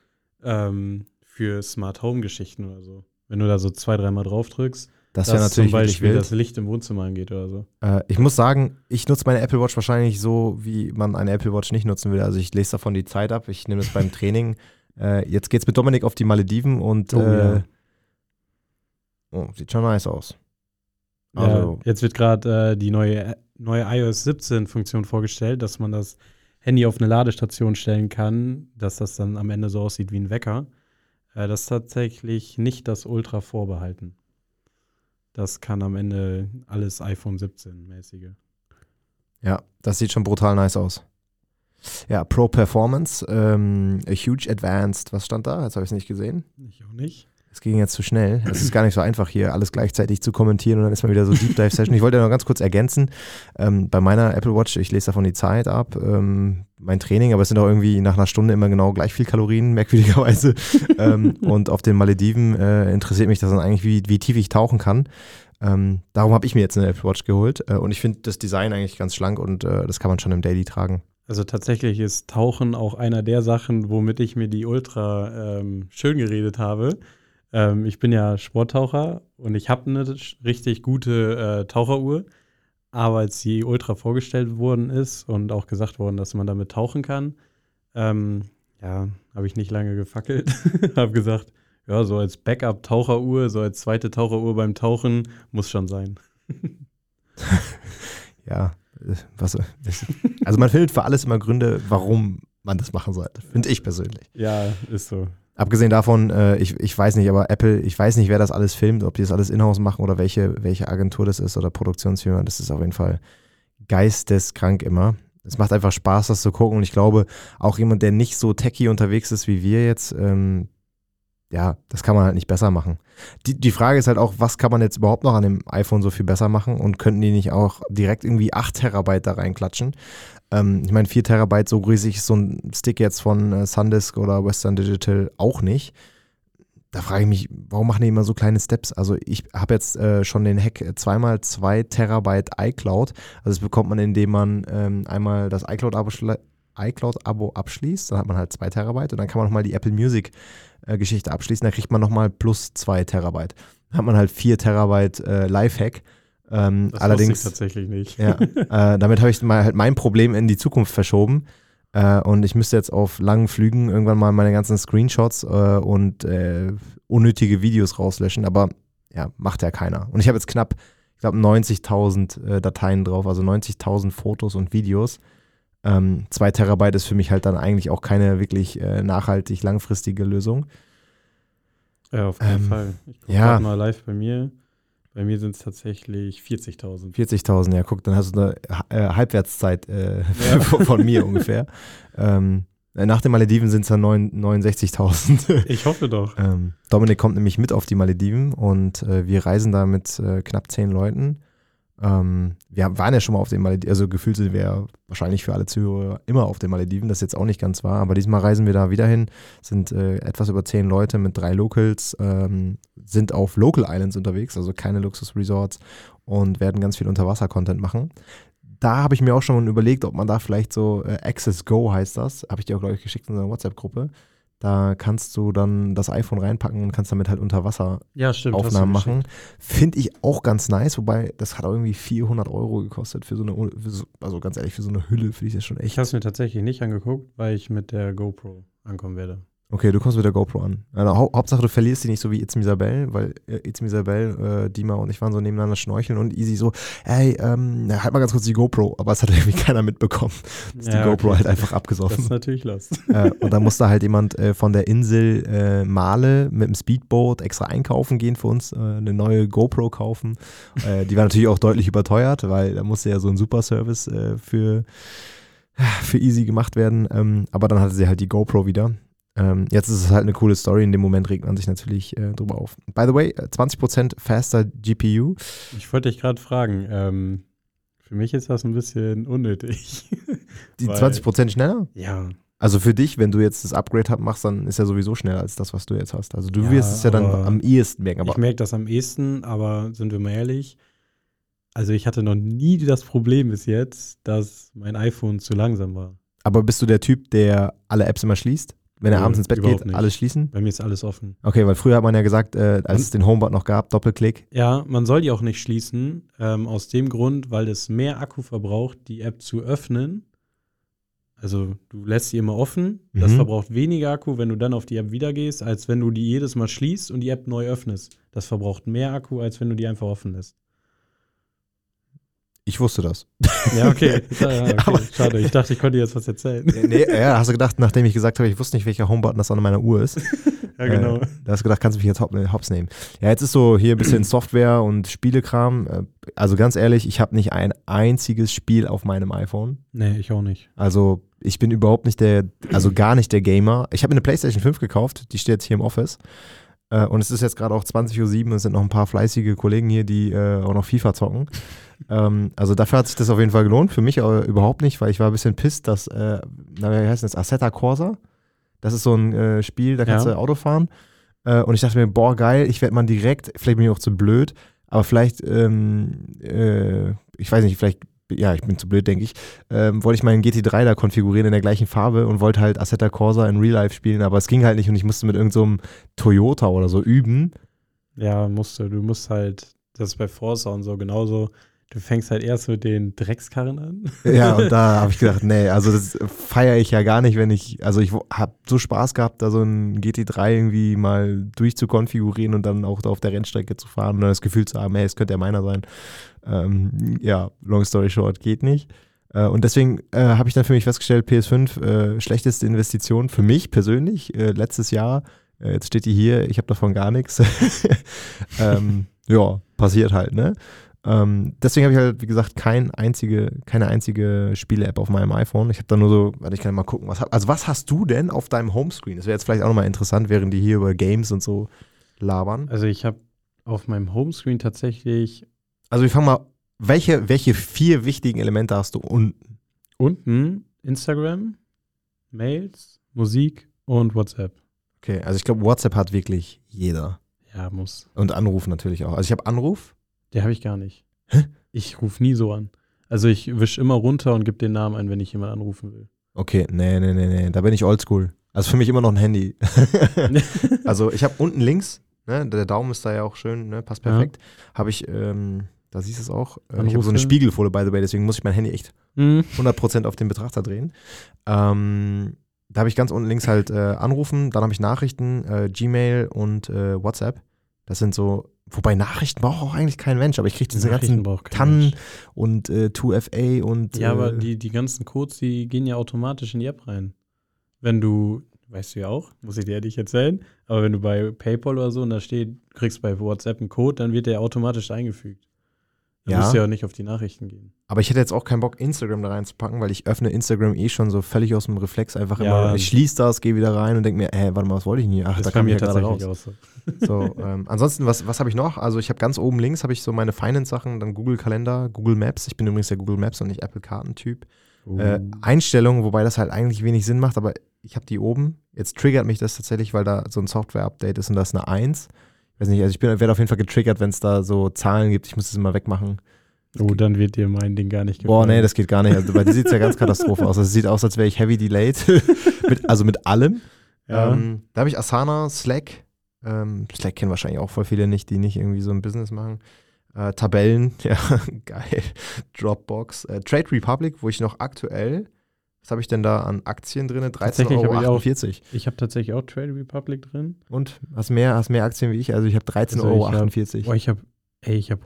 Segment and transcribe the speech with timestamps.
[0.43, 3.05] Ähm, für Smart Home-Geschichten oder so.
[3.27, 4.89] Wenn du da so zwei, dreimal drauf drückst.
[5.13, 7.65] Das wäre natürlich zum Beispiel das Licht im Wohnzimmer angeht oder so.
[7.81, 11.51] Äh, ich muss sagen, ich nutze meine Apple Watch wahrscheinlich so, wie man eine Apple
[11.51, 12.21] Watch nicht nutzen will.
[12.21, 14.55] Also ich lese davon die Zeit ab, ich nehme das beim Training.
[14.99, 17.63] Äh, jetzt geht's mit Dominik auf die Malediven und oh, äh, ja.
[19.31, 20.35] oh, sieht schon nice aus.
[21.35, 26.17] Also, jetzt wird gerade äh, die neue, neue iOS 17-Funktion vorgestellt, dass man das
[26.59, 30.29] Handy auf eine Ladestation stellen kann, dass das dann am Ende so aussieht wie ein
[30.29, 30.67] Wecker.
[31.35, 34.15] Äh, das ist tatsächlich nicht das Ultra vorbehalten.
[35.39, 38.33] Das kann am Ende alles iPhone 17-mäßige.
[39.41, 41.05] Ja, das sieht schon brutal nice aus.
[42.09, 45.63] Ja, Pro Performance, ähm, a huge advanced, was stand da?
[45.63, 46.43] Jetzt habe ich es nicht gesehen.
[46.57, 47.29] Ich auch nicht.
[47.51, 48.43] Es ging jetzt zu schnell.
[48.49, 51.09] Es ist gar nicht so einfach, hier alles gleichzeitig zu kommentieren und dann ist mal
[51.09, 51.95] wieder so Deep Dive Session.
[51.95, 53.09] Ich wollte noch ganz kurz ergänzen.
[53.57, 57.41] Ähm, bei meiner Apple Watch, ich lese davon die Zeit ab, ähm, mein Training, aber
[57.41, 60.53] es sind auch irgendwie nach einer Stunde immer genau gleich viel Kalorien, merkwürdigerweise.
[60.97, 64.49] ähm, und auf den Malediven äh, interessiert mich das dann eigentlich, wie, wie tief ich
[64.49, 65.09] tauchen kann.
[65.61, 68.37] Ähm, darum habe ich mir jetzt eine Apple Watch geholt äh, und ich finde das
[68.37, 71.01] Design eigentlich ganz schlank und äh, das kann man schon im Daily tragen.
[71.27, 76.17] Also tatsächlich ist Tauchen auch einer der Sachen, womit ich mir die Ultra ähm, schön
[76.17, 76.97] geredet habe.
[77.51, 82.25] Ähm, ich bin ja Sporttaucher und ich habe eine richtig gute äh, Taucheruhr.
[82.91, 87.03] Aber als die Ultra vorgestellt worden ist und auch gesagt worden, dass man damit tauchen
[87.03, 87.35] kann,
[87.93, 88.45] ähm,
[88.81, 90.49] ja, habe ich nicht lange gefackelt.
[90.95, 91.53] habe gesagt,
[91.87, 96.15] ja, so als Backup-Taucheruhr, so als zweite Taucheruhr beim Tauchen muss schon sein.
[98.49, 98.73] ja,
[99.37, 99.57] was,
[100.45, 104.29] also man findet für alles immer Gründe, warum man das machen sollte, finde ich persönlich.
[104.33, 105.27] Ja, ist so.
[105.59, 108.75] Abgesehen davon, äh, ich, ich weiß nicht, aber Apple, ich weiß nicht, wer das alles
[108.75, 112.43] filmt, ob die das alles in-house machen oder welche, welche Agentur das ist oder Produktionsfirma.
[112.43, 113.19] Das ist auf jeden Fall
[113.89, 115.15] geisteskrank immer.
[115.43, 116.77] Es macht einfach Spaß, das zu gucken.
[116.77, 117.25] Und ich glaube,
[117.59, 120.69] auch jemand, der nicht so techy unterwegs ist wie wir jetzt, ähm,
[121.51, 122.99] ja, das kann man halt nicht besser machen.
[123.47, 126.01] Die, die Frage ist halt auch, was kann man jetzt überhaupt noch an dem iPhone
[126.01, 129.95] so viel besser machen und könnten die nicht auch direkt irgendwie 8 Terabyte da reinklatschen?
[130.51, 134.17] Ähm, ich meine, 4 Terabyte, so riesig ist so ein Stick jetzt von äh, Sandisk
[134.17, 135.95] oder Western Digital auch nicht.
[136.91, 138.93] Da frage ich mich, warum machen die immer so kleine Steps?
[138.93, 143.13] Also ich habe jetzt äh, schon den Hack äh, zweimal 2 Terabyte iCloud.
[143.43, 146.09] Also das bekommt man, indem man ähm, einmal das iCloud-Abo
[146.77, 147.17] iCloud
[147.55, 148.11] abschließt.
[148.11, 150.31] Dann hat man halt 2 Terabyte und dann kann man nochmal die Apple Music
[150.85, 153.55] äh, Geschichte abschließen, da kriegt man nochmal plus 2 Terabyte.
[153.89, 156.01] Dann hat man halt 4 Terabyte äh, Lifehack.
[156.51, 158.17] Ähm, das allerdings ich tatsächlich nicht.
[158.17, 161.45] Ja, äh, damit habe ich mal halt mein Problem in die Zukunft verschoben.
[161.91, 166.23] Äh, und ich müsste jetzt auf langen Flügen irgendwann mal meine ganzen Screenshots äh, und
[166.23, 166.71] äh,
[167.07, 168.45] unnötige Videos rauslöschen.
[168.45, 168.69] Aber
[169.13, 170.07] ja, macht ja keiner.
[170.11, 170.75] Und ich habe jetzt knapp,
[171.15, 175.19] ich glaube, 90.000 äh, Dateien drauf, also 90.000 Fotos und Videos.
[175.83, 180.23] Ähm, zwei Terabyte ist für mich halt dann eigentlich auch keine wirklich äh, nachhaltig langfristige
[180.23, 180.65] Lösung.
[182.11, 182.93] Ja, auf jeden ähm, Fall.
[183.05, 183.59] Ich gucke ja.
[183.59, 184.51] mal live bei mir.
[185.13, 187.15] Bei mir sind es tatsächlich 40.000.
[187.15, 188.55] 40.000, ja, guck, dann hast du eine
[188.89, 190.59] äh, Halbwertszeit äh, ja.
[190.61, 191.65] von mir ungefähr.
[192.15, 195.65] Ähm, nach den Malediven sind es dann 69.000.
[195.67, 196.37] Ich hoffe doch.
[196.37, 200.41] Ähm, Dominik kommt nämlich mit auf die Malediven und äh, wir reisen da mit äh,
[200.41, 201.39] knapp zehn Leuten.
[202.01, 205.53] Ähm, wir waren ja schon mal auf den Malediven, also gefühlt sind wir wahrscheinlich für
[205.53, 208.65] alle Zuhörer immer auf den Malediven, das jetzt auch nicht ganz wahr, aber diesmal reisen
[208.65, 209.29] wir da wieder hin,
[209.61, 214.55] sind äh, etwas über zehn Leute mit drei Locals, ähm, sind auf Local Islands unterwegs,
[214.55, 215.79] also keine Luxus-Resorts
[216.25, 218.11] und werden ganz viel Unterwasser-Content machen.
[218.79, 221.91] Da habe ich mir auch schon überlegt, ob man da vielleicht so äh, Access Go
[221.91, 224.09] heißt das, habe ich dir auch, glaube ich, geschickt in unserer WhatsApp-Gruppe
[224.59, 228.55] Da kannst du dann das iPhone reinpacken und kannst damit halt unter Wasser Ja, stimmt.
[228.55, 229.23] Aufnahmen machen.
[229.57, 233.43] Finde ich auch ganz nice, wobei das hat auch irgendwie 400 Euro gekostet für so
[233.43, 235.83] eine, für so, also ganz ehrlich, für so eine Hülle finde ich das schon Ich
[235.83, 235.97] echt.
[235.97, 239.41] habe es mir tatsächlich nicht angeguckt, weil ich mit der GoPro ankommen werde.
[239.71, 240.83] Okay, du kommst mit der GoPro an.
[240.93, 244.65] Also, Hau Hauptsache, du verlierst sie nicht so wie It's Isabel, weil äh, It's Isabel,
[244.65, 246.71] äh, Dima und ich waren so nebeneinander schnorcheln und Easy so,
[247.05, 248.95] ey, ähm, na, halt mal ganz kurz die GoPro.
[248.97, 250.33] Aber es hat irgendwie keiner mitbekommen.
[250.73, 251.37] Die Ja, GoPro okay.
[251.37, 252.17] halt einfach Das abgesoffen.
[252.17, 252.99] ist natürlich lost.
[253.09, 257.41] äh, und dann musste halt jemand äh, von der Insel äh, Male mit dem Speedboat
[257.41, 260.35] extra einkaufen gehen für uns, eine neue GoPro kaufen.
[260.77, 264.83] Die war natürlich auch deutlich überteuert, weil da musste ja so ein Superservice für,
[266.01, 267.07] für Easy gemacht werden.
[267.11, 268.91] Ähm, aber dann hatte sie halt die GoPro wieder.
[269.39, 270.83] Ähm, jetzt ist es halt eine coole Story.
[270.83, 272.75] In dem Moment regt man sich natürlich äh, drüber auf.
[272.93, 275.35] By the way, äh, 20% faster GPU.
[275.77, 277.43] Ich wollte dich gerade fragen, ähm,
[277.99, 280.09] für mich ist das ein bisschen unnötig.
[280.79, 281.87] Die Weil- 20% schneller?
[281.93, 285.39] ja, Also für dich, wenn du jetzt das Upgrade machst, dann ist ja sowieso schneller
[285.41, 286.35] als das, was du jetzt hast.
[286.35, 288.21] Also du Ja, wirst es ja dann am ehesten merken.
[288.21, 290.77] Aber ich merke das am ehesten, aber sind wir mal ehrlich,
[291.75, 296.17] also ich hatte noch nie das Problem bis jetzt, dass mein iPhone zu langsam war.
[296.43, 298.75] Aber bist du der Typ, der alle Apps immer schließt?
[299.01, 299.95] Wenn er Nö, abends ins Bett geht, nicht.
[299.95, 300.49] alles schließen?
[300.51, 301.37] Bei mir ist alles offen.
[301.41, 304.47] Okay, weil früher hat man ja gesagt, äh, als es den Homebot noch gab, Doppelklick.
[304.51, 308.41] Ja, man soll die auch nicht schließen, ähm, aus dem Grund, weil es mehr Akku
[308.41, 310.25] verbraucht, die App zu öffnen.
[311.41, 313.35] Also du lässt sie immer offen, das Mhm.
[313.37, 316.27] verbraucht weniger Akku, wenn du dann auf die App wieder gehst, als wenn du die
[316.27, 318.17] jedes Mal schließt und die App neu öffnest.
[318.31, 320.57] Das verbraucht mehr Akku, als wenn du die einfach offen lässt.
[322.65, 323.25] Ich wusste das.
[323.75, 324.21] Ja, okay.
[324.39, 324.75] Ja, okay.
[324.85, 326.63] Aber- Schade, ich dachte, ich konnte dir jetzt was erzählen.
[326.65, 329.49] nee, ja, hast du gedacht, nachdem ich gesagt habe, ich wusste nicht, welcher Homebutton das
[329.49, 330.19] an meiner Uhr ist.
[330.79, 331.17] Ja, genau.
[331.17, 332.87] Äh, da hast du gedacht, kannst du mich jetzt hop- hops nehmen.
[333.19, 335.87] Ja, jetzt ist so hier ein bisschen Software und Spielekram.
[335.87, 336.03] Äh,
[336.37, 339.79] Also ganz ehrlich, ich habe nicht ein einziges Spiel auf meinem iPhone.
[339.91, 340.69] Nee, ich auch nicht.
[340.77, 343.89] Also ich bin überhaupt nicht der, also gar nicht der Gamer.
[343.91, 346.17] Ich habe mir eine PlayStation 5 gekauft, die steht jetzt hier im Office.
[346.89, 349.55] Äh, und es ist jetzt gerade auch 20.07 Uhr, es sind noch ein paar fleißige
[349.55, 351.47] Kollegen hier, die äh, auch noch FIFA zocken.
[352.09, 354.99] ähm, also dafür hat sich das auf jeden Fall gelohnt, für mich aber überhaupt nicht,
[355.01, 356.39] weil ich war ein bisschen pisst, dass, äh,
[356.79, 358.13] na, wie heißt das, Assetto Corsa?
[358.81, 360.33] Das ist so ein äh, Spiel, da kannst Ja.
[360.33, 360.89] du Auto fahren.
[361.45, 363.99] Äh, und ich dachte mir, boah, geil, ich werde mal direkt, vielleicht bin ich auch
[363.99, 364.53] zu blöd,
[364.87, 367.99] aber vielleicht, ähm, äh, ich weiß nicht, vielleicht,
[368.31, 369.33] ja, ich bin zu blöd, denke ich,
[369.69, 373.09] ähm, wollte ich meinen GT3 da konfigurieren in der gleichen Farbe und wollte halt Assetto
[373.09, 375.79] Corsa in Real Life spielen, aber es ging halt nicht und ich musste mit irgendeinem
[376.15, 377.51] Toyota oder so üben.
[378.15, 378.89] Ja, musst du.
[378.89, 381.49] Du musst halt, das ist bei Forza und so genauso.
[381.91, 384.03] Du fängst halt erst mit den Dreckskarren an.
[384.23, 387.49] Ja, und da habe ich gedacht, nee, also das feiere ich ja gar nicht, wenn
[387.49, 392.65] ich, also ich habe so Spaß gehabt, da so ein GT3 irgendwie mal durchzukonfigurieren und
[392.65, 395.05] dann auch da auf der Rennstrecke zu fahren und dann das Gefühl zu haben, hey,
[395.05, 395.81] es könnte ja meiner sein.
[396.45, 398.91] Ähm, ja, long story short, geht nicht.
[399.33, 403.41] Äh, und deswegen äh, habe ich dann für mich festgestellt, PS5, äh, schlechteste Investition für
[403.41, 405.23] mich persönlich, äh, letztes Jahr.
[405.59, 407.41] Äh, jetzt steht die hier, ich habe davon gar nichts.
[408.59, 410.53] ähm, ja, passiert halt, ne?
[411.05, 415.69] Ähm, deswegen habe ich halt, wie gesagt, kein einzige, keine einzige Spiele-App auf meinem iPhone.
[415.69, 417.89] Ich habe da nur so, warte, ich kann mal gucken, was hab, also was hast
[417.89, 419.17] du denn auf deinem Homescreen?
[419.17, 421.69] Das wäre jetzt vielleicht auch nochmal interessant, während die hier über Games und so
[422.19, 422.67] labern.
[422.69, 423.19] Also ich habe
[423.63, 425.45] auf meinem Homescreen tatsächlich
[425.89, 426.45] Also wir fangen mal,
[426.79, 429.59] welche, welche vier wichtigen Elemente hast du unten?
[429.99, 431.57] unten Instagram,
[432.31, 434.61] Mails, Musik und WhatsApp.
[434.97, 437.19] Okay, also ich glaube, WhatsApp hat wirklich jeder.
[437.53, 438.09] Ja, muss.
[438.15, 439.13] Und Anruf natürlich auch.
[439.13, 439.95] Also ich habe Anruf.
[440.33, 441.05] Der habe ich gar nicht.
[441.27, 441.45] Hä?
[441.71, 442.69] Ich rufe nie so an.
[443.07, 446.07] Also ich wische immer runter und gebe den Namen ein, wenn ich jemanden anrufen will.
[446.35, 448.33] Okay, nee, nee, nee, nee, da bin ich oldschool.
[448.53, 449.55] Also für mich immer noch ein Handy.
[450.85, 454.05] also ich habe unten links, ne, der Daumen ist da ja auch schön, ne, passt
[454.05, 454.11] Ja.
[454.11, 454.37] perfekt.
[454.73, 457.83] Habe ich, ähm, da siehst du es auch, äh, ich habe so eine Spiegelfolie, by
[457.85, 459.43] the way, deswegen muss ich mein Handy echt Hm.
[459.57, 460.93] 100% auf den Betrachter drehen.
[461.47, 462.37] Ähm,
[462.69, 466.27] da habe ich ganz unten links halt äh, Anrufen, dann habe ich Nachrichten, äh, Gmail
[466.31, 467.41] und äh, WhatsApp.
[467.85, 471.23] Das sind so, wobei Nachrichten braucht auch eigentlich kein Mensch, aber ich kriege diese ganzen
[471.49, 471.93] Tannen Mensch.
[472.35, 476.53] und äh, 2FA und Ja, aber äh, die, die ganzen Codes, die gehen ja automatisch
[476.53, 477.13] in die App rein.
[477.81, 480.99] Wenn du, weißt du ja auch, muss ich dir ja nicht erzählen, aber wenn du
[480.99, 484.41] bei PayPal oder so und da steht, kriegst bei WhatsApp einen Code, dann wird der
[484.41, 485.47] automatisch eingefügt.
[486.25, 486.39] Dann Ja.
[486.39, 487.73] musst du ja auch nicht auf die Nachrichten gehen.
[487.91, 490.89] Aber ich hätte jetzt auch keinen Bock, Instagram da reinzupacken, weil ich öffne Instagram eh
[490.89, 492.65] schon so völlig aus dem Reflex einfach Ja.
[492.67, 492.75] immer.
[492.75, 495.07] Ich schließe das, gehe wieder rein und denke mir, hä, warte mal, was wollte ich
[495.07, 495.25] denn hier?
[495.27, 496.23] Ach, Das da kam mir ich ja gerade raus.
[496.23, 496.53] auch so.
[497.05, 498.77] So, ähm, ansonsten, was, was habe ich noch?
[498.77, 502.15] Also ich habe ganz oben links habe ich so meine Finance-Sachen, dann Google Kalender, Google
[502.15, 502.45] Maps.
[502.47, 504.45] Ich bin übrigens der Google Maps und nicht Apple-Kartentyp.
[504.45, 505.19] Äh, Uh.
[505.41, 507.53] Einstellungen, wobei das halt eigentlich wenig Sinn macht, aber
[507.83, 508.57] ich habe die oben.
[508.73, 511.67] Jetzt triggert mich das tatsächlich, weil da so ein Software-Update ist und das ist eine
[511.67, 512.07] 1.
[512.55, 515.11] Ich weiß nicht, also ich werde auf jeden Fall getriggert, wenn es da so Zahlen
[515.11, 515.27] gibt.
[515.27, 516.17] Ich muss das immer wegmachen.
[516.77, 518.41] Oh, dann wird dir mein Ding gar nicht gefallen.
[518.41, 519.15] Boah, nee, das geht gar nicht.
[519.15, 520.57] Also, bei dir sieht es ja ganz Katastrophe aus.
[520.57, 521.97] Es sieht aus, als wäre ich heavy delayed.
[522.69, 523.61] mit, also mit allem.
[524.07, 524.33] Ja.
[524.33, 526.03] Ähm, da habe ich Asana, Slack.
[526.45, 529.59] Ähm, Slack kennen wahrscheinlich auch voll viele nicht, die nicht irgendwie so ein Business machen.
[530.15, 531.17] Äh, Tabellen, ja,
[531.65, 532.01] geil.
[532.57, 533.25] Dropbox.
[533.25, 535.27] Äh, Trade Republic, wo ich noch aktuell,
[535.81, 537.29] was habe ich denn da an Aktien drin?
[537.31, 538.55] Tatsächlich habe ich auch- 13,48 Euro.
[538.73, 540.55] Ich habe tatsächlich auch Trade Republic drin.
[540.69, 542.33] Und hast mehr, hast mehr Aktien wie ich?
[542.33, 543.27] Also ich habe 13,48 Also ich Euro.
[543.27, 544.21] hab- Boah, ich habe,
[544.61, 545.01] ey, ich habe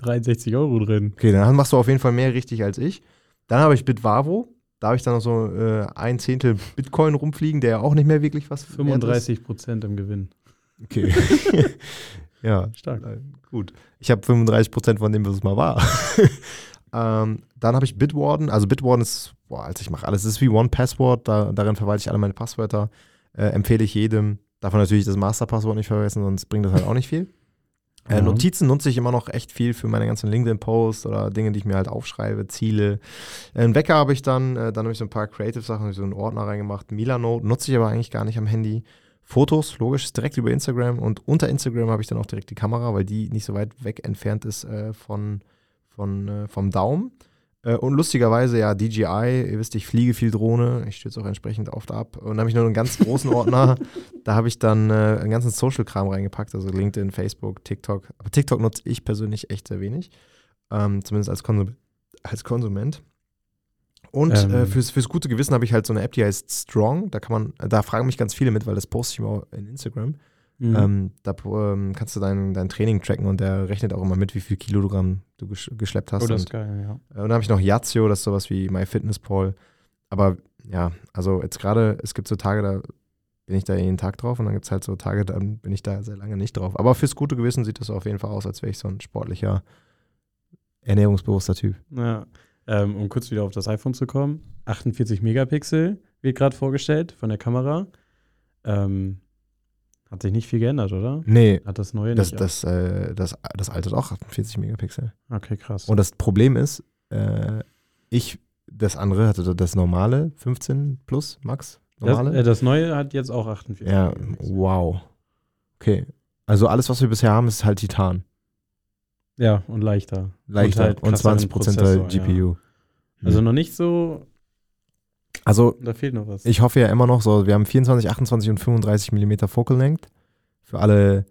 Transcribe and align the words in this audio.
163 0.00 0.56
Euro 0.56 0.78
drin. 0.80 1.12
Okay, 1.14 1.32
dann 1.32 1.54
machst 1.56 1.72
du 1.72 1.76
auf 1.76 1.88
jeden 1.88 1.98
Fall 1.98 2.12
mehr 2.12 2.34
richtig 2.34 2.62
als 2.62 2.78
ich. 2.78 3.02
Dann 3.46 3.60
habe 3.60 3.74
ich 3.74 3.84
Bitvavo. 3.84 4.48
Da 4.78 4.88
habe 4.88 4.96
ich 4.96 5.02
dann 5.02 5.14
noch 5.14 5.20
so 5.20 5.46
äh, 5.46 5.86
ein 5.94 6.18
Zehntel 6.18 6.56
Bitcoin 6.74 7.14
rumfliegen, 7.14 7.60
der 7.60 7.70
ja 7.70 7.80
auch 7.80 7.94
nicht 7.94 8.06
mehr 8.06 8.22
wirklich 8.22 8.50
was 8.50 8.62
wert 8.62 8.70
ist. 8.70 8.76
35 8.76 9.44
Prozent 9.44 9.84
im 9.84 9.96
Gewinn. 9.96 10.30
Okay. 10.82 11.12
ja, 12.42 12.70
Stark. 12.74 13.02
äh, 13.04 13.18
gut. 13.50 13.74
Ich 13.98 14.10
habe 14.10 14.24
35 14.24 14.70
Prozent 14.70 14.98
von 14.98 15.12
dem, 15.12 15.26
was 15.26 15.34
es 15.34 15.42
mal 15.42 15.56
war. 15.56 15.82
ähm, 16.94 17.42
dann 17.58 17.74
habe 17.74 17.84
ich 17.84 17.98
Bitwarden. 17.98 18.48
Also 18.48 18.66
Bitwarden 18.66 19.02
ist, 19.02 19.34
boah, 19.48 19.64
also 19.64 19.82
ich 19.82 19.90
mache 19.90 20.06
alles. 20.06 20.24
Es 20.24 20.32
ist 20.34 20.40
wie 20.40 20.48
One 20.48 20.70
Password. 20.70 21.28
Da, 21.28 21.52
darin 21.52 21.76
verwalte 21.76 22.00
ich 22.00 22.08
alle 22.08 22.18
meine 22.18 22.32
Passwörter. 22.32 22.88
Äh, 23.36 23.48
empfehle 23.48 23.84
ich 23.84 23.92
jedem. 23.92 24.38
Davon 24.60 24.80
natürlich 24.80 25.04
das 25.04 25.16
Masterpasswort 25.16 25.76
nicht 25.76 25.88
vergessen, 25.88 26.22
sonst 26.22 26.46
bringt 26.46 26.64
das 26.64 26.72
halt 26.72 26.86
auch 26.86 26.94
nicht 26.94 27.08
viel. 27.08 27.28
Äh, 28.10 28.16
Ja. 28.16 28.22
Notizen 28.22 28.66
nutze 28.66 28.90
ich 28.90 28.96
immer 28.96 29.12
noch 29.12 29.28
echt 29.28 29.52
viel 29.52 29.72
für 29.72 29.88
meine 29.88 30.06
ganzen 30.06 30.28
LinkedIn-Posts 30.30 31.06
oder 31.06 31.30
Dinge, 31.30 31.52
die 31.52 31.58
ich 31.60 31.64
mir 31.64 31.76
halt 31.76 31.88
aufschreibe, 31.88 32.46
Ziele. 32.48 32.98
Äh, 33.54 33.60
Einen 33.62 33.74
Wecker 33.74 33.94
habe 33.94 34.12
ich 34.12 34.22
dann, 34.22 34.56
äh, 34.56 34.72
dann 34.72 34.84
habe 34.84 34.92
ich 34.92 34.98
so 34.98 35.04
ein 35.04 35.10
paar 35.10 35.28
Creative-Sachen, 35.28 35.80
habe 35.80 35.90
ich 35.90 35.96
so 35.96 36.02
einen 36.02 36.12
Ordner 36.12 36.42
reingemacht. 36.42 36.92
Milano 36.92 37.40
nutze 37.42 37.70
ich 37.70 37.76
aber 37.76 37.88
eigentlich 37.88 38.10
gar 38.10 38.24
nicht 38.24 38.38
am 38.38 38.46
Handy. 38.46 38.82
Fotos, 39.22 39.78
logisch, 39.78 40.12
direkt 40.12 40.36
über 40.38 40.50
Instagram 40.50 40.98
und 40.98 41.26
unter 41.28 41.48
Instagram 41.48 41.88
habe 41.88 42.02
ich 42.02 42.08
dann 42.08 42.18
auch 42.18 42.26
direkt 42.26 42.50
die 42.50 42.56
Kamera, 42.56 42.92
weil 42.92 43.04
die 43.04 43.28
nicht 43.30 43.44
so 43.44 43.54
weit 43.54 43.84
weg 43.84 44.04
entfernt 44.04 44.44
ist 44.44 44.64
äh, 44.64 44.92
von, 44.92 45.40
von, 45.88 46.26
äh, 46.26 46.48
vom 46.48 46.70
Daumen. 46.70 47.12
Äh, 47.62 47.74
und 47.76 47.94
lustigerweise, 47.94 48.58
ja, 48.58 48.74
DJI, 48.74 49.50
ihr 49.50 49.58
wisst, 49.58 49.74
ich 49.74 49.86
fliege 49.86 50.14
viel 50.14 50.30
Drohne, 50.30 50.84
ich 50.88 50.96
stürze 50.96 51.20
auch 51.20 51.26
entsprechend 51.26 51.68
oft 51.70 51.90
ab. 51.90 52.16
Und 52.16 52.28
dann 52.28 52.40
habe 52.40 52.48
ich 52.48 52.54
noch 52.54 52.64
einen 52.64 52.74
ganz 52.74 52.98
großen 52.98 53.32
Ordner, 53.32 53.76
da 54.24 54.34
habe 54.34 54.48
ich 54.48 54.58
dann 54.58 54.90
äh, 54.90 55.18
einen 55.20 55.30
ganzen 55.30 55.50
Social-Kram 55.50 56.08
reingepackt, 56.08 56.54
also 56.54 56.68
LinkedIn, 56.70 57.10
Facebook, 57.10 57.64
TikTok. 57.64 58.08
Aber 58.18 58.30
TikTok 58.30 58.60
nutze 58.60 58.82
ich 58.84 59.04
persönlich 59.04 59.50
echt 59.50 59.68
sehr 59.68 59.80
wenig, 59.80 60.10
ähm, 60.70 61.04
zumindest 61.04 61.28
als, 61.30 61.42
Konsum 61.42 61.76
als 62.22 62.44
Konsument. 62.44 63.02
Und 64.12 64.36
Ähm. 64.36 64.54
äh, 64.54 64.66
fürs, 64.66 64.90
fürs 64.90 65.08
gute 65.08 65.28
Gewissen 65.28 65.54
habe 65.54 65.64
ich 65.64 65.72
halt 65.72 65.86
so 65.86 65.92
eine 65.92 66.02
App, 66.02 66.12
die 66.12 66.24
heißt 66.24 66.50
Strong. 66.50 67.10
Da 67.10 67.20
kann 67.20 67.32
man, 67.32 67.68
da 67.68 67.82
fragen 67.82 68.06
mich 68.06 68.16
ganz 68.18 68.34
viele 68.34 68.50
mit, 68.50 68.66
weil 68.66 68.74
das 68.74 68.86
poste 68.86 69.14
ich 69.14 69.28
auch 69.28 69.46
in 69.52 69.68
Instagram. 69.68 70.16
Mhm. 70.60 70.76
Ähm, 70.76 71.10
da 71.22 71.34
ähm, 71.46 71.94
kannst 71.96 72.14
du 72.14 72.20
dein, 72.20 72.52
dein 72.52 72.68
Training 72.68 73.00
tracken 73.00 73.24
und 73.24 73.40
der 73.40 73.70
rechnet 73.70 73.94
auch 73.94 74.02
immer 74.02 74.14
mit, 74.16 74.34
wie 74.34 74.40
viel 74.40 74.58
Kilogramm 74.58 75.22
du 75.38 75.46
gesch 75.46 75.70
geschleppt 75.76 76.12
hast. 76.12 76.22
oh, 76.22 76.26
das 76.26 76.42
und, 76.42 76.48
ist 76.48 76.50
geil, 76.50 76.80
ja. 76.82 76.92
äh, 77.16 77.22
und 77.22 77.28
dann 77.28 77.32
habe 77.32 77.42
ich 77.42 77.48
noch 77.48 77.58
Yazio, 77.58 78.08
das 78.08 78.20
ist 78.20 78.24
sowas 78.24 78.50
wie 78.50 78.68
MyFitnessPal. 78.68 79.54
Aber 80.10 80.36
ja, 80.70 80.92
also 81.14 81.42
jetzt 81.42 81.58
gerade, 81.58 81.96
es 82.02 82.12
gibt 82.12 82.28
so 82.28 82.36
Tage, 82.36 82.60
da 82.60 82.82
bin 83.46 83.56
ich 83.56 83.64
da 83.64 83.74
jeden 83.74 83.96
Tag 83.96 84.18
drauf 84.18 84.38
und 84.38 84.44
dann 84.44 84.54
gibt 84.54 84.66
es 84.66 84.70
halt 84.70 84.84
so 84.84 84.96
Tage, 84.96 85.24
da 85.24 85.38
bin 85.38 85.72
ich 85.72 85.82
da 85.82 86.02
sehr 86.02 86.16
lange 86.16 86.36
nicht 86.36 86.58
drauf. 86.58 86.78
Aber 86.78 86.94
fürs 86.94 87.16
gute 87.16 87.36
Gewissen 87.36 87.64
sieht 87.64 87.80
das 87.80 87.88
auf 87.88 88.04
jeden 88.04 88.18
Fall 88.18 88.30
aus, 88.30 88.44
als 88.46 88.60
wäre 88.60 88.70
ich 88.70 88.78
so 88.78 88.86
ein 88.86 89.00
sportlicher, 89.00 89.62
ernährungsbewusster 90.82 91.54
Typ. 91.54 91.76
ja. 91.96 92.26
Ähm, 92.66 92.94
um 92.94 93.08
kurz 93.08 93.30
wieder 93.30 93.42
auf 93.42 93.52
das 93.52 93.66
iPhone 93.66 93.94
zu 93.94 94.06
kommen. 94.06 94.42
48 94.66 95.22
Megapixel 95.22 95.98
wird 96.20 96.36
gerade 96.36 96.54
vorgestellt 96.54 97.10
von 97.10 97.30
der 97.30 97.38
Kamera. 97.38 97.88
Ähm, 98.62 99.20
hat 100.10 100.22
sich 100.22 100.32
nicht 100.32 100.46
viel 100.48 100.58
geändert, 100.58 100.92
oder? 100.92 101.22
Nee, 101.24 101.60
Hat 101.64 101.78
das 101.78 101.94
neue 101.94 102.14
das, 102.14 102.32
nicht? 102.32 102.40
das, 102.40 102.64
äh, 102.64 103.14
das, 103.14 103.36
das 103.56 103.70
alte 103.70 103.90
hat 103.90 103.96
auch 103.96 104.12
48 104.12 104.58
Megapixel. 104.58 105.12
okay, 105.30 105.56
krass. 105.56 105.88
Und 105.88 105.96
das 105.98 106.10
Problem 106.12 106.56
ist, 106.56 106.82
äh, 107.10 107.60
ich, 108.08 108.38
das 108.66 108.96
andere 108.96 109.28
hatte 109.28 109.54
das 109.54 109.74
normale 109.76 110.32
15 110.36 110.98
plus 111.06 111.38
Max. 111.42 111.80
das, 112.00 112.08
Normale. 112.16 112.38
äh, 112.38 112.42
das 112.42 112.62
neue 112.62 112.96
hat 112.96 113.14
jetzt 113.14 113.30
auch 113.30 113.46
48 113.46 113.86
ja, 113.86 114.08
Megapixel. 114.08 114.56
wow. 114.56 115.00
Okay. 115.76 116.06
Also 116.46 116.66
alles, 116.66 116.88
was 116.88 117.00
wir 117.00 117.08
bisher 117.08 117.30
haben, 117.30 117.46
ist 117.46 117.64
halt 117.64 117.78
Titan. 117.78 118.24
Ja, 119.38 119.62
und 119.68 119.80
leichter. 119.82 120.30
Leichter 120.48 120.82
halt 120.84 121.02
und, 121.02 121.10
krasseren 121.10 121.38
20% 121.38 121.48
Prozessor, 121.48 122.08
GPU. 122.08 122.56
Also 123.22 123.38
Hm. 123.38 123.44
noch 123.44 123.52
nicht 123.52 123.74
so, 123.76 124.26
Also 125.50 125.76
da 125.82 125.92
fehlt 125.94 126.14
noch 126.14 126.26
was. 126.28 126.44
ich 126.46 126.60
hoffe 126.60 126.80
ja 126.80 126.86
immer 126.88 127.06
noch 127.06 127.22
so, 127.22 127.46
wir 127.46 127.54
haben 127.54 127.66
24, 127.66 128.08
28 128.10 128.50
und 128.50 128.58
35 128.58 129.12
mm 129.12 129.46
Focal 129.46 129.76
Length 129.76 130.08
für 130.62 130.78
alle 130.78 131.26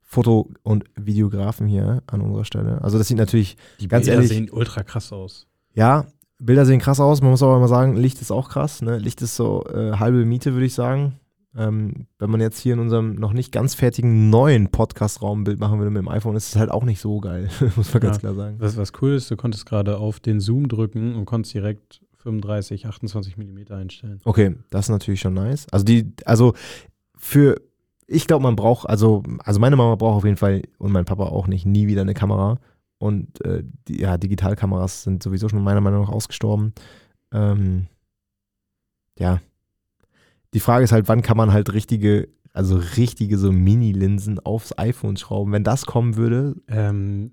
Foto- 0.00 0.50
und 0.62 0.84
Videografen 0.96 1.66
hier 1.66 2.02
an 2.06 2.20
unserer 2.20 2.44
Stelle. 2.44 2.82
Also 2.82 2.98
das 2.98 3.08
sieht 3.08 3.16
natürlich, 3.16 3.56
die 3.80 3.88
ganz 3.88 4.04
Bilder 4.04 4.16
ehrlich- 4.16 4.28
sehen 4.30 4.50
ultra 4.50 4.82
krass 4.82 5.12
aus. 5.12 5.46
ja, 5.74 6.04
Bilder 6.38 6.66
sehen 6.66 6.80
krass 6.80 6.98
aus, 6.98 7.22
man 7.22 7.30
muss 7.30 7.42
aber 7.42 7.56
immer 7.56 7.68
sagen, 7.68 7.94
Licht 7.96 8.20
ist 8.20 8.32
auch 8.32 8.48
krass. 8.50 8.82
Ne? 8.82 8.98
Licht 8.98 9.22
ist 9.22 9.36
so 9.36 9.64
äh, 9.72 9.92
halbe 9.92 10.24
Miete, 10.24 10.54
würde 10.54 10.66
ich 10.66 10.74
sagen. 10.74 11.20
Ähm, 11.56 12.06
wenn 12.18 12.30
man 12.30 12.40
jetzt 12.40 12.58
hier 12.58 12.72
in 12.74 12.80
unserem 12.80 13.14
noch 13.14 13.32
nicht 13.32 13.52
ganz 13.52 13.74
fertigen 13.76 14.28
neuen 14.28 14.68
Podcast-Raum 14.70 15.42
ein 15.42 15.44
Bild 15.44 15.60
machen 15.60 15.78
würde 15.78 15.90
mit 15.92 16.00
dem 16.02 16.08
iPhone, 16.08 16.34
ist 16.34 16.48
es 16.48 16.56
halt 16.56 16.70
auch 16.72 16.82
nicht 16.84 16.98
so 17.00 17.20
geil, 17.20 17.48
muss 17.76 17.94
man 17.94 18.00
ganz 18.00 18.16
Ja. 18.16 18.20
klar 18.20 18.34
sagen. 18.34 18.56
Was, 18.58 18.76
was 18.76 18.92
cool 19.00 19.12
ist, 19.12 19.30
du 19.30 19.36
konntest 19.36 19.66
gerade 19.66 19.98
auf 19.98 20.18
den 20.18 20.40
Zoom 20.40 20.66
drücken 20.66 21.14
und 21.14 21.26
konntest 21.26 21.54
direkt 21.54 22.01
35, 22.22 22.86
28 22.86 23.36
Millimeter 23.36 23.76
einstellen. 23.76 24.20
Okay, 24.24 24.54
das 24.70 24.86
ist 24.86 24.90
natürlich 24.90 25.20
schon 25.20 25.34
nice. 25.34 25.66
Also 25.70 25.84
die, 25.84 26.12
also 26.24 26.54
für, 27.16 27.60
ich 28.06 28.26
glaube, 28.26 28.42
man 28.42 28.56
braucht, 28.56 28.88
also, 28.88 29.22
also 29.38 29.60
meine 29.60 29.76
Mama 29.76 29.96
braucht 29.96 30.18
auf 30.18 30.24
jeden 30.24 30.36
Fall 30.36 30.62
und 30.78 30.92
mein 30.92 31.04
Papa 31.04 31.24
auch 31.24 31.46
nicht 31.46 31.66
nie 31.66 31.86
wieder 31.86 32.02
eine 32.02 32.14
Kamera. 32.14 32.58
Und 32.98 33.44
äh, 33.44 33.64
die, 33.88 34.00
ja, 34.00 34.16
Digitalkameras 34.16 35.02
sind 35.02 35.22
sowieso 35.22 35.48
schon 35.48 35.62
meiner 35.64 35.80
Meinung 35.80 36.02
nach 36.02 36.10
ausgestorben. 36.10 36.72
Ähm, 37.32 37.86
ja. 39.18 39.40
Die 40.54 40.60
Frage 40.60 40.84
ist 40.84 40.92
halt, 40.92 41.08
wann 41.08 41.22
kann 41.22 41.36
man 41.36 41.52
halt 41.52 41.72
richtige, 41.72 42.28
also 42.52 42.76
richtige 42.96 43.38
so 43.38 43.50
Mini-Linsen 43.50 44.38
aufs 44.38 44.76
iPhone 44.78 45.16
schrauben? 45.16 45.52
Wenn 45.52 45.64
das 45.64 45.86
kommen 45.86 46.16
würde, 46.16 46.56
Ähm, 46.68 47.32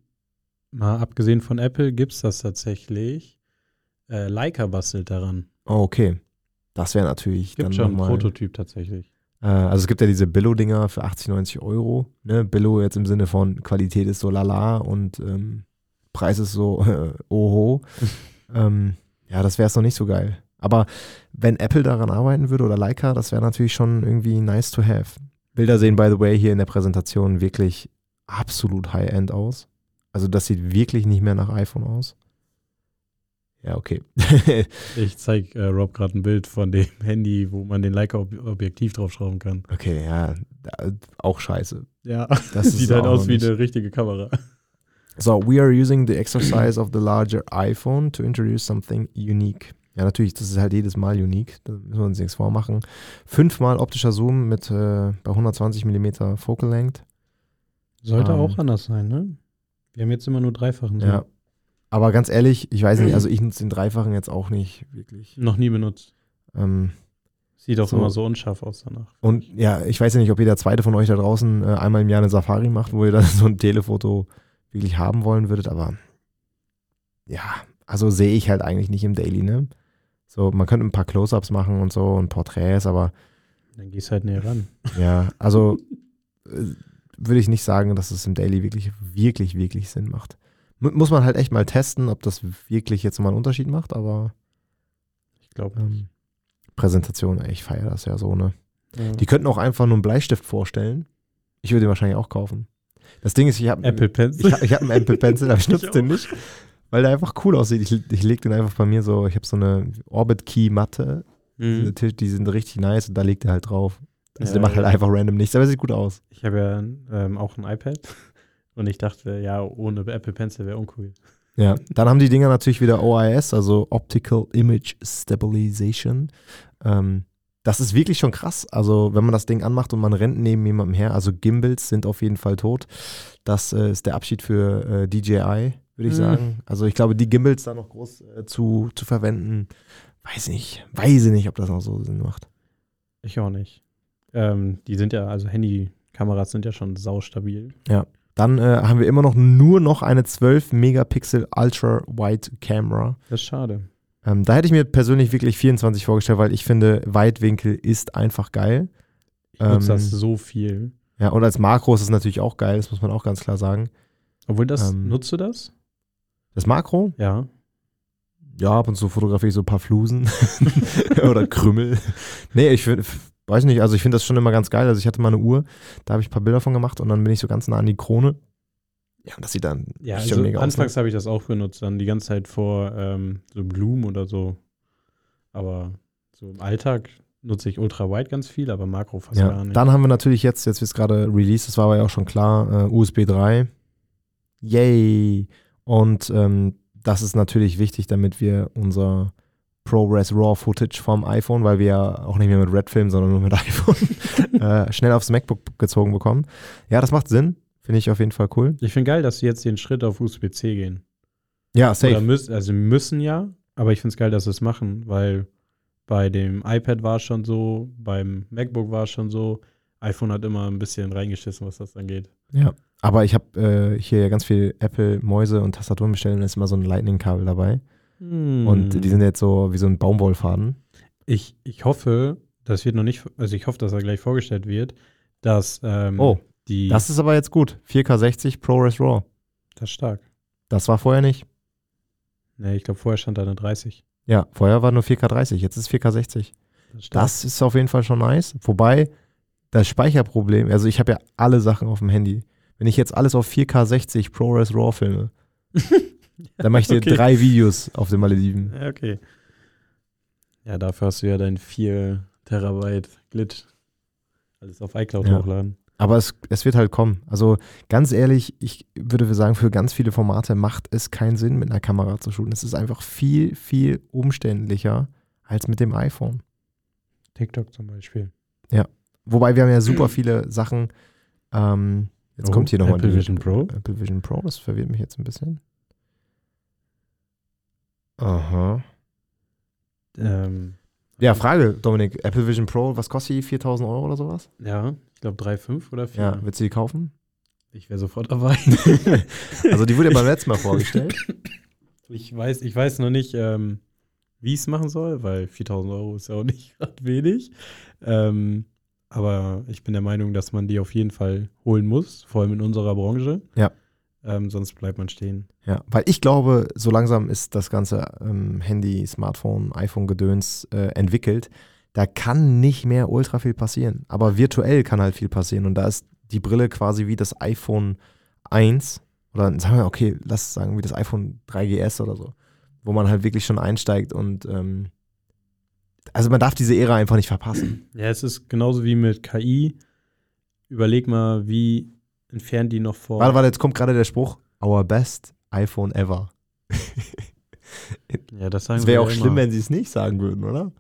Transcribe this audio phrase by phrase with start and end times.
[0.71, 3.38] mal abgesehen von Apple gibt es das tatsächlich.
[4.09, 5.45] Äh, Leica bastelt daran.
[5.65, 6.19] oh, okay.
[6.73, 8.09] Das wäre natürlich Gibt dann schon einen nochmal.
[8.09, 9.11] Prototyp tatsächlich.
[9.41, 12.05] Äh, also es gibt ja diese Billo-Dinger für 80, 90 Euro.
[12.23, 12.45] Ne?
[12.45, 15.63] Billo jetzt im Sinne von Qualität ist so lala und ähm,
[16.13, 17.81] Preis ist so äh, oho.
[18.53, 18.95] ähm,
[19.27, 20.37] ja, das wäre es noch nicht so geil.
[20.57, 20.85] Aber
[21.33, 25.19] wenn Apple daran arbeiten würde oder Leica, das wäre natürlich schon irgendwie nice to have.
[25.53, 27.89] Bilder sehen, by the way, hier in der Präsentation wirklich
[28.27, 29.67] absolut high-end aus.
[30.11, 32.15] Also das sieht wirklich nicht mehr nach iPhone aus.
[33.61, 34.01] Ja, okay.
[34.95, 39.39] Ich zeige äh, Rob gerade ein Bild von dem Handy, wo man den Leica-Objektiv draufschrauben
[39.39, 39.63] kann.
[39.71, 41.85] okay, ja, da- auch scheiße.
[42.03, 44.29] Ja, Das ist sieht halt aus wie nicht- eine richtige Kamera.
[45.17, 49.73] So, we are using the exercise of the larger iPhone to introduce something unique.
[49.95, 51.57] Ja, natürlich, das ist halt jedes Mal unique.
[51.65, 52.79] Da müssen wir uns nichts vormachen.
[53.25, 57.03] Fünfmal optischer Zoom mit äh, bei 120 mm Focal Length.
[58.03, 58.39] Sollte Ähm.
[58.39, 59.35] auch anders sein, ne?
[59.93, 61.09] Wir haben jetzt immer nur dreifachen Zoom.
[61.09, 61.25] Ja.
[61.91, 65.37] Aber ganz ehrlich, ich weiß nicht, also ich nutze den Dreifachen jetzt auch nicht wirklich.
[65.37, 66.13] Noch nie benutzt.
[66.55, 66.91] Ähm,
[67.57, 67.97] Sieht auch So.
[67.97, 69.13] immer so unscharf aus danach.
[69.19, 72.01] und ja, ich weiß ja nicht, ob jeder zweite von euch da draußen äh, einmal
[72.01, 74.27] im Jahr eine Safari macht, wo ihr dann so ein Telefoto
[74.71, 75.93] wirklich haben wollen würdet, aber
[77.25, 77.43] ja,
[77.85, 79.67] also sehe ich halt eigentlich nicht im Daily, ne?
[80.27, 83.11] So, man könnte ein paar Close-Ups machen und so und Porträts, aber
[83.75, 84.67] Dann gehst du halt näher ran.
[84.97, 85.77] ja, also
[86.47, 86.73] äh,
[87.17, 90.37] würde ich nicht sagen, dass es im Daily wirklich, wirklich, wirklich Sinn macht.
[90.79, 93.93] Mu- Muss man halt echt mal testen, ob das wirklich jetzt mal einen Unterschied macht,
[93.93, 94.33] aber
[95.41, 96.07] Ich glaube ähm,
[96.75, 98.53] Präsentation, ey, ich feiere das ja so, ne?
[98.97, 99.11] Ja.
[99.11, 101.05] Die könnten auch einfach nur einen Bleistift vorstellen.
[101.61, 102.67] Ich würde den wahrscheinlich auch kaufen.
[103.21, 104.45] Das Ding ist, ich habe Apple Pencil.
[104.47, 106.27] ich, hab- ich hab einen Apple Pencil, aber ich nutze den nicht,
[106.89, 107.81] weil der einfach cool aussieht.
[107.81, 111.25] Ich, ich lege den einfach bei mir so, ich habe so eine Orbit Key Matte,
[111.61, 111.93] Mhm.
[111.93, 113.99] diese die sind richtig nice und da legt er halt drauf.
[114.39, 116.21] Also Ja, der macht halt einfach random nichts, aber sieht gut aus.
[116.29, 116.79] Ich habe ja
[117.25, 117.99] ähm, auch ein iPad
[118.79, 121.13] und ich dachte, ja, ohne Apple Pencil wäre uncool.
[121.55, 126.31] Ja, dann haben die Dinger natürlich wieder OIS, also Optical Image Stabilization.
[126.83, 127.25] Ähm,
[127.63, 128.65] das ist wirklich schon krass.
[128.71, 132.05] Also, wenn man das Ding anmacht und man rennt neben jemandem her, also Gimbals sind
[132.05, 132.87] auf jeden Fall tot.
[133.43, 136.17] Das äh, ist der Abschied für äh, DJI, würde ich Mhm.
[136.17, 136.59] sagen.
[136.65, 139.67] Also, ich glaube, die Gimbals da noch groß äh, zu, zu verwenden,
[140.23, 140.87] weiß nicht.
[140.93, 142.47] Weiß ich nicht, ob das noch so Sinn macht.
[143.21, 143.83] Ich auch nicht.
[144.33, 147.73] Ähm, die sind ja, also Handykameras sind ja schon saustabil.
[148.39, 153.17] Dann äh, haben wir immer noch nur noch eine 12 Megapixel Ultra Wide Camera.
[153.29, 153.81] Das ist schade.
[154.25, 158.51] Ähm, da hätte ich mir persönlich wirklich 24 vorgestellt, weil ich finde, Weitwinkel ist einfach
[158.51, 158.89] geil.
[159.51, 160.91] Ich nutze Ähm, das so viel.
[161.19, 163.57] Ja, und als Makro ist es natürlich auch geil, das muss man auch ganz klar
[163.57, 163.89] sagen.
[164.47, 165.73] Obwohl das, ähm, nutzt du das?
[166.55, 167.47] Das Makro, Ja.
[168.59, 170.29] Ja, ab und zu fotografiere ich so ein paar Flusen
[171.29, 171.97] oder Krümmel.
[172.53, 173.05] Nee, ich find,
[173.47, 174.87] weiß nicht, also ich finde das schon immer ganz geil.
[174.87, 175.63] Also ich hatte mal eine Uhr,
[176.05, 177.77] da habe ich ein paar Bilder von gemacht und dann bin ich so ganz nah
[177.77, 178.35] an die Krone.
[179.23, 180.61] Ja, und das sieht dann Ja, schon also mega aus.
[180.61, 180.63] ne?
[180.63, 184.25] anfangs habe ich das auch benutzt, dann die ganze Zeit vor ähm, so Blumen oder
[184.25, 184.55] so.
[185.51, 185.91] Aber
[186.31, 187.09] so im Alltag
[187.41, 189.75] nutze ich Ultra Wide ganz viel, aber Makro fast gar Ja, nicht.
[189.75, 192.09] dann haben wir natürlich jetzt, jetzt wird es gerade released, das war aber ja auch
[192.09, 193.67] schon klar, äh, USB 3.
[194.61, 195.47] Yay!
[195.83, 199.33] Und ähm, das ist natürlich wichtig, damit wir unser
[199.83, 203.31] ProRes RAW Footage vom iPhone, weil wir ja auch nicht mehr mit Red filmen, sondern
[203.31, 206.45] nur mit iPhone, äh, schnell aufs MacBook gezogen bekommen.
[206.89, 207.55] Ja, das macht Sinn.
[207.81, 208.75] Finde ich auf jeden Fall cool.
[208.81, 211.03] ich finde geil, dass sie jetzt den Schritt auf USB-C gehen.
[211.75, 212.21] Ja, Oder safe.
[212.21, 215.47] müssen, also müssen ja, aber ich finde es geil, dass sie es machen, weil
[216.05, 219.61] bei dem iPad war es schon so, beim MacBook war es schon so.
[220.01, 222.29] iPhone hat immer ein bisschen reingeschissen, was das angeht.
[222.51, 222.73] Ja.
[223.01, 226.57] Aber ich habe äh, hier ja ganz viel Apple-Mäuse und Tastaturen bestellt und da ist
[226.57, 227.79] immer so ein Lightning-Kabel dabei.
[228.19, 229.01] Und Hm.
[229.01, 230.75] die sind jetzt so wie so ein Baumwollfaden.
[231.25, 234.93] Ich, ich hoffe, das wird noch nicht, also ich hoffe, dass er gleich vorgestellt wird,
[235.41, 236.89] dass ähm, Oh, die.
[236.89, 237.79] Das ist aber jetzt gut.
[237.89, 239.21] 4K 60 ProRes RAW.
[239.75, 240.19] das ist stark.
[240.67, 241.45] Das war vorher nicht.
[242.57, 244.03] Nee, ich glaube, vorher stand da eine 30.
[244.25, 246.53] Ja, vorher war nur 4K 30, jetzt ist 4K 60.
[246.93, 247.09] Das.
[247.09, 248.55] Das ist auf jeden Fall schon nice.
[248.61, 249.09] Wobei
[249.71, 252.43] das Speicherproblem, also ich habe ja alle Sachen auf dem Handy.
[252.79, 255.29] Wenn ich jetzt alles auf 4K 60 ProRes RAW filme,
[256.57, 257.13] dann mache ich dir Okay.
[257.15, 258.73] drei Videos auf den Malediven.
[258.73, 259.19] Ja, okay.
[260.65, 263.65] Ja, dafür hast du ja dein 4 Terabyte Glitch.
[264.61, 265.37] Alles auf iCloud Ja.
[265.39, 265.77] hochladen.
[265.97, 267.21] Aber es, es wird halt kommen.
[267.27, 267.57] Also
[267.89, 271.81] ganz ehrlich, ich würde sagen, für ganz viele Formate macht es keinen Sinn, mit einer
[271.81, 272.53] Kamera zu shooten.
[272.53, 275.09] Es ist einfach viel, viel umständlicher
[275.43, 276.41] als mit dem iPhone.
[277.33, 278.31] TikTok zum Beispiel.
[279.25, 280.87] Wobei wir haben ja super viele Sachen.
[281.51, 282.09] Ähm,
[282.39, 283.61] jetzt Oh, kommt hier nochmal Apple Vision Pro?
[283.61, 285.59] Apple Vision Pro, das verwirrt mich jetzt ein bisschen.
[288.17, 288.83] Aha.
[290.17, 290.73] Ähm,
[291.19, 292.23] Ja, Frage, Dominik.
[292.23, 293.41] Apple Vision Pro, was kostet die?
[293.41, 294.49] 4000 Euro oder sowas?
[294.59, 296.21] ja, ich glaube 3,5 oder 4.
[296.23, 297.11] Ja, willst du die kaufen?
[297.71, 298.57] Ich wäre sofort dabei.
[299.71, 301.13] Also, die wurde ja beim letzten Mal vorgestellt.
[302.07, 303.79] ich, weiß, ich weiß noch nicht, ähm,
[304.39, 307.51] wie ich es machen soll, weil 4000 Euro ist ja auch nicht gerade wenig.
[308.01, 308.65] Ähm,
[309.09, 312.53] aber ich bin der Meinung, dass man die auf jeden Fall holen muss, vor allem
[312.53, 313.41] in unserer Branche.
[313.55, 313.71] Ja.
[314.23, 315.47] Ähm, sonst bleibt man stehen.
[315.65, 321.49] Ja, weil ich glaube, so langsam ist das ganze ähm, Handy, Smartphone, iPhone-Gedöns äh, entwickelt.
[321.93, 324.05] Da kann nicht mehr ultra viel passieren.
[324.09, 325.65] Aber virtuell kann halt viel passieren.
[325.65, 327.97] Und da ist die Brille quasi wie das iPhone
[328.49, 329.01] 1
[329.33, 332.33] oder sagen wir, okay, lass es sagen, wie das iPhone 3GS oder so,
[332.83, 334.87] wo man halt wirklich schon einsteigt und ähm,
[336.13, 337.89] also man darf diese Ära einfach nicht verpassen.
[337.93, 339.75] Ja, es ist genauso wie mit KI.
[340.69, 341.91] Überleg mal, wie
[342.31, 343.19] entfernt die noch vor.
[343.19, 346.29] Warte, warte, jetzt kommt gerade der Spruch, our best iPhone ever.
[348.39, 350.71] Ja, das sagen Es wäre auch schlimm, wenn sie es nicht sagen würden, oder?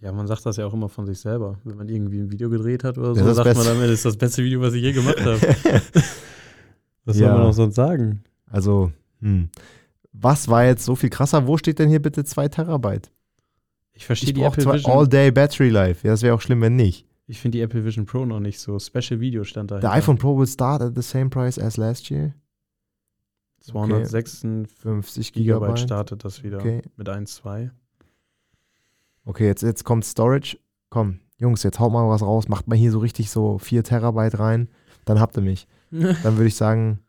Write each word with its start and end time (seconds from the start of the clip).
Ja, 0.00 0.12
man 0.12 0.26
sagt 0.28 0.46
das 0.46 0.56
ja 0.56 0.66
auch 0.66 0.74
immer 0.74 0.88
von 0.88 1.06
sich 1.06 1.18
selber. 1.18 1.58
Wenn 1.64 1.76
man 1.76 1.88
irgendwie 1.88 2.20
ein 2.20 2.30
Video 2.30 2.48
gedreht 2.48 2.84
hat 2.84 2.96
oder 2.98 3.14
so, 3.14 3.24
das 3.24 3.36
sagt 3.36 3.56
man 3.56 3.66
damit, 3.66 3.84
das 3.84 3.90
ist 3.90 4.04
das 4.04 4.16
beste 4.16 4.44
Video, 4.44 4.60
was 4.60 4.74
ich 4.74 4.82
je 4.82 4.92
gemacht 4.92 5.20
habe. 5.20 5.40
Was 7.04 7.18
Ja. 7.18 7.28
soll 7.28 7.38
man 7.38 7.46
noch 7.46 7.54
sonst 7.54 7.74
sagen? 7.74 8.22
Also, 8.50 8.92
hm. 9.22 9.48
was 10.12 10.46
war 10.48 10.66
jetzt 10.66 10.84
so 10.84 10.94
viel 10.94 11.08
krasser? 11.08 11.46
Wo 11.46 11.56
steht 11.56 11.78
denn 11.78 11.88
hier 11.88 12.02
bitte 12.02 12.22
2 12.22 12.48
Terabyte? 12.48 13.10
Ich 13.98 14.06
verstehe 14.06 14.28
Ich 14.28 14.34
die 14.34 14.40
brauche 14.40 14.52
Apple 14.52 14.62
zwar 14.62 14.74
Vision. 14.74 14.92
All-Day 14.96 15.30
Battery 15.32 15.70
Life. 15.70 16.06
Ja, 16.06 16.12
das 16.12 16.22
wäre 16.22 16.32
auch 16.34 16.40
schlimm, 16.40 16.60
wenn 16.60 16.76
nicht. 16.76 17.04
Ich 17.26 17.40
finde 17.40 17.58
die 17.58 17.62
Apple 17.62 17.84
Vision 17.84 18.06
Pro 18.06 18.24
noch 18.24 18.38
nicht 18.38 18.60
so. 18.60 18.78
Special 18.78 19.18
Video 19.18 19.42
stand 19.42 19.72
da. 19.72 19.80
The 19.80 19.88
iPhone 19.88 20.16
Pro 20.18 20.38
will 20.38 20.46
start 20.46 20.80
at 20.82 20.94
the 20.94 21.02
same 21.02 21.28
price 21.30 21.58
as 21.58 21.76
last 21.76 22.08
year. 22.08 22.32
256 23.60 24.68
50 24.80 25.32
Gigabyte 25.32 25.34
Gigabyte. 25.34 25.78
startet 25.80 26.24
das 26.24 26.44
wieder 26.44 26.58
Okay, 26.58 26.80
mit 26.96 27.08
1,2. 27.08 27.70
okay 29.24 29.46
jetzt, 29.46 29.62
jetzt 29.62 29.84
kommt 29.84 30.04
Storage. 30.04 30.58
Komm, 30.90 31.18
Jungs, 31.38 31.64
jetzt 31.64 31.80
haut 31.80 31.92
mal 31.92 32.08
was 32.08 32.22
raus. 32.22 32.48
Macht 32.48 32.68
mal 32.68 32.76
hier 32.76 32.92
so 32.92 33.00
richtig 33.00 33.30
so 33.30 33.58
4 33.58 33.82
Terabyte 33.82 34.38
rein. 34.38 34.68
Dann 35.04 35.18
habt 35.20 35.36
ihr 35.36 35.42
mich. 35.42 35.66
Dann 35.90 36.36
würde 36.36 36.46
ich 36.46 36.54
sagen, 36.54 37.00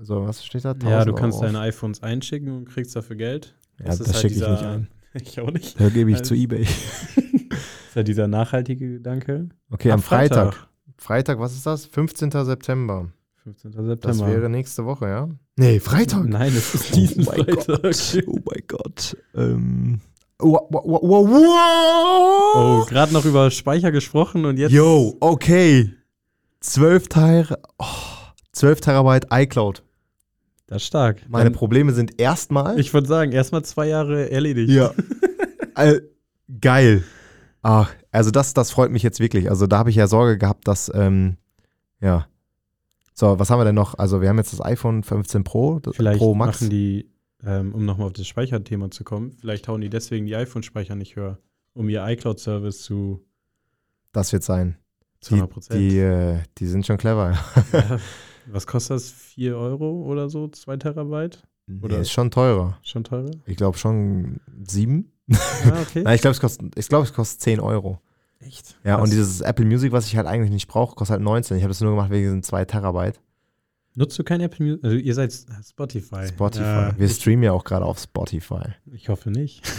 so, 0.00 0.26
was 0.26 0.42
steht 0.44 0.64
da? 0.64 0.70
ja, 0.70 1.00
1000 1.00 1.06
du 1.08 1.12
kannst 1.20 1.36
Euro 1.36 1.46
deine 1.52 1.60
iPhones 1.60 2.02
einschicken 2.02 2.50
und 2.56 2.64
kriegst 2.64 2.96
dafür 2.96 3.16
Geld. 3.16 3.54
Ja, 3.78 3.84
Das 3.86 3.98
das, 3.98 4.08
halt 4.14 4.16
schicke 4.22 4.34
ich 4.34 4.40
nicht 4.48 4.62
ein. 4.62 4.88
Ich 5.22 5.40
auch 5.40 5.50
nicht. 5.50 5.78
Da 5.78 5.88
gebe 5.88 6.10
ich 6.10 6.18
Also- 6.18 6.34
zu 6.34 6.40
Ebay. 6.40 6.62
ist 7.92 7.94
ja 7.94 8.02
dieser 8.02 8.28
nachhaltige 8.28 8.94
Gedanke. 8.94 9.48
Okay, 9.70 9.90
am 9.90 10.02
Freitag. 10.02 10.68
Freitag, 10.96 11.38
was 11.38 11.52
ist 11.52 11.66
das? 11.66 11.86
15. 11.86 12.30
September. 12.30 13.10
15. 13.44 13.72
September. 13.72 13.96
Das 13.96 14.26
wäre 14.26 14.48
nächste 14.48 14.84
Woche, 14.84 15.08
ja? 15.08 15.28
Nee, 15.56 15.80
Freitag. 15.80 16.24
Nein, 16.26 16.52
es 16.56 16.74
ist 16.74 16.94
diesen 16.94 17.26
oh 17.26 17.32
Freitag. 17.32 17.66
Gott. 17.66 18.22
Oh 18.26 18.38
mein 18.44 18.62
Gott. 18.68 19.16
Ähm. 19.34 20.00
Wow, 20.38 20.68
wow, 20.70 21.00
wow, 21.02 21.28
wow. 21.28 22.54
Oh, 22.54 22.86
gerade 22.88 23.12
noch 23.12 23.24
über 23.24 23.50
Speicher 23.50 23.92
gesprochen 23.92 24.44
und 24.44 24.58
jetzt. 24.58 24.72
Yo, 24.72 25.16
okay. 25.20 25.92
12 26.60 27.08
Ter 27.08 27.58
oh, 27.78 27.84
12 28.52 28.80
Terabyte 28.80 29.26
iCloud. 29.30 29.82
Das 30.66 30.82
ist 30.82 30.86
stark. 30.88 31.28
Meine 31.28 31.44
Dann- 31.50 31.52
Probleme 31.54 31.92
sind 31.92 32.20
erstmal. 32.20 32.78
Ich 32.78 32.92
würde 32.94 33.06
sagen, 33.08 33.32
erstmal 33.32 33.64
zwei 33.64 33.88
Jahre 33.88 34.30
erledigt. 34.30 34.70
Ja. 34.70 34.92
äh, 35.76 36.00
geil. 36.60 37.02
Ach, 37.62 37.92
also 38.10 38.30
das, 38.30 38.54
das 38.54 38.70
freut 38.70 38.90
mich 38.90 39.02
jetzt 39.02 39.20
wirklich. 39.20 39.48
Also 39.50 39.66
da 39.66 39.78
habe 39.78 39.90
ich 39.90 39.96
ja 39.96 40.06
Sorge 40.06 40.38
gehabt, 40.38 40.66
dass, 40.66 40.90
ähm, 40.94 41.36
ja. 42.00 42.26
So, 43.14 43.38
was 43.38 43.50
haben 43.50 43.60
wir 43.60 43.64
denn 43.64 43.74
noch? 43.74 43.98
Also 43.98 44.20
wir 44.22 44.28
haben 44.28 44.38
jetzt 44.38 44.52
das 44.52 44.60
iPhone 44.64 45.02
15 45.02 45.44
Pro, 45.44 45.78
das 45.80 45.94
Vielleicht 45.94 46.18
Pro 46.18 46.34
Max. 46.34 46.60
machen 46.62 46.70
die, 46.70 47.10
ähm, 47.44 47.74
um 47.74 47.84
nochmal 47.84 48.06
auf 48.06 48.14
das 48.14 48.26
Speicherthema 48.26 48.90
zu 48.90 49.04
kommen, 49.04 49.32
vielleicht 49.32 49.68
hauen 49.68 49.80
die 49.82 49.90
deswegen 49.90 50.26
die 50.26 50.34
iPhone-Speicher 50.34 50.94
nicht 50.94 51.14
höher, 51.16 51.38
um 51.74 51.88
ihr 51.88 52.04
iCloud-Service 52.06 52.82
zu, 52.82 53.22
das 54.12 54.32
wird 54.32 54.42
sein. 54.44 54.76
zu 55.20 55.34
100 55.34 55.50
Prozent. 55.52 55.78
Die, 55.80 55.98
äh, 55.98 56.38
die 56.58 56.66
sind 56.66 56.86
schon 56.86 56.96
clever. 56.96 57.36
Ja, 57.72 57.98
was 58.50 58.66
kostet 58.66 58.96
das? 58.96 59.10
4 59.10 59.56
Euro 59.56 60.02
oder 60.02 60.28
so? 60.28 60.48
2 60.48 60.76
Terabyte? 60.76 61.42
Nee, 61.66 61.84
Oder- 61.84 61.98
ist 62.00 62.10
schon 62.10 62.30
teurer. 62.30 62.78
Schon 62.82 63.04
teurer? 63.04 63.30
Ich 63.46 63.56
glaube 63.56 63.78
schon 63.78 64.40
sieben. 64.64 65.12
Ah, 65.30 65.80
okay. 65.82 66.02
Nein, 66.04 66.14
ich 66.16 66.20
glaube, 66.20 66.32
es 66.32 66.40
kostet, 66.40 66.76
ich 66.76 66.88
glaube, 66.88 67.04
es 67.06 67.12
kostet 67.12 67.40
10 67.40 67.60
Euro. 67.60 68.00
Echt? 68.40 68.76
Ja, 68.84 68.96
Krass. 68.96 69.04
und 69.04 69.10
dieses 69.12 69.40
Apple 69.40 69.64
Music, 69.64 69.92
was 69.92 70.06
ich 70.06 70.16
halt 70.16 70.26
eigentlich 70.26 70.50
nicht 70.50 70.66
brauche, 70.66 70.96
kostet 70.96 71.12
halt 71.14 71.22
19. 71.22 71.56
Ich 71.56 71.62
habe 71.62 71.70
das 71.70 71.80
nur 71.80 71.90
gemacht 71.92 72.10
wegen 72.10 72.24
diesen 72.24 72.42
2 72.42 72.64
Terabyte. 72.64 73.20
Nutzt 73.94 74.18
du 74.18 74.24
kein 74.24 74.40
Apple 74.40 74.64
Music? 74.66 74.84
Also 74.84 74.96
ihr 74.96 75.14
seid 75.14 75.32
Spotify. 75.32 76.26
Spotify. 76.26 76.62
Ja, 76.64 76.98
Wir 76.98 77.08
streamen 77.08 77.44
ja 77.44 77.52
auch 77.52 77.62
gerade 77.64 77.84
auf 77.84 77.98
Spotify. 78.00 78.74
ich 78.92 79.08
hoffe 79.08 79.30
nicht. 79.30 79.62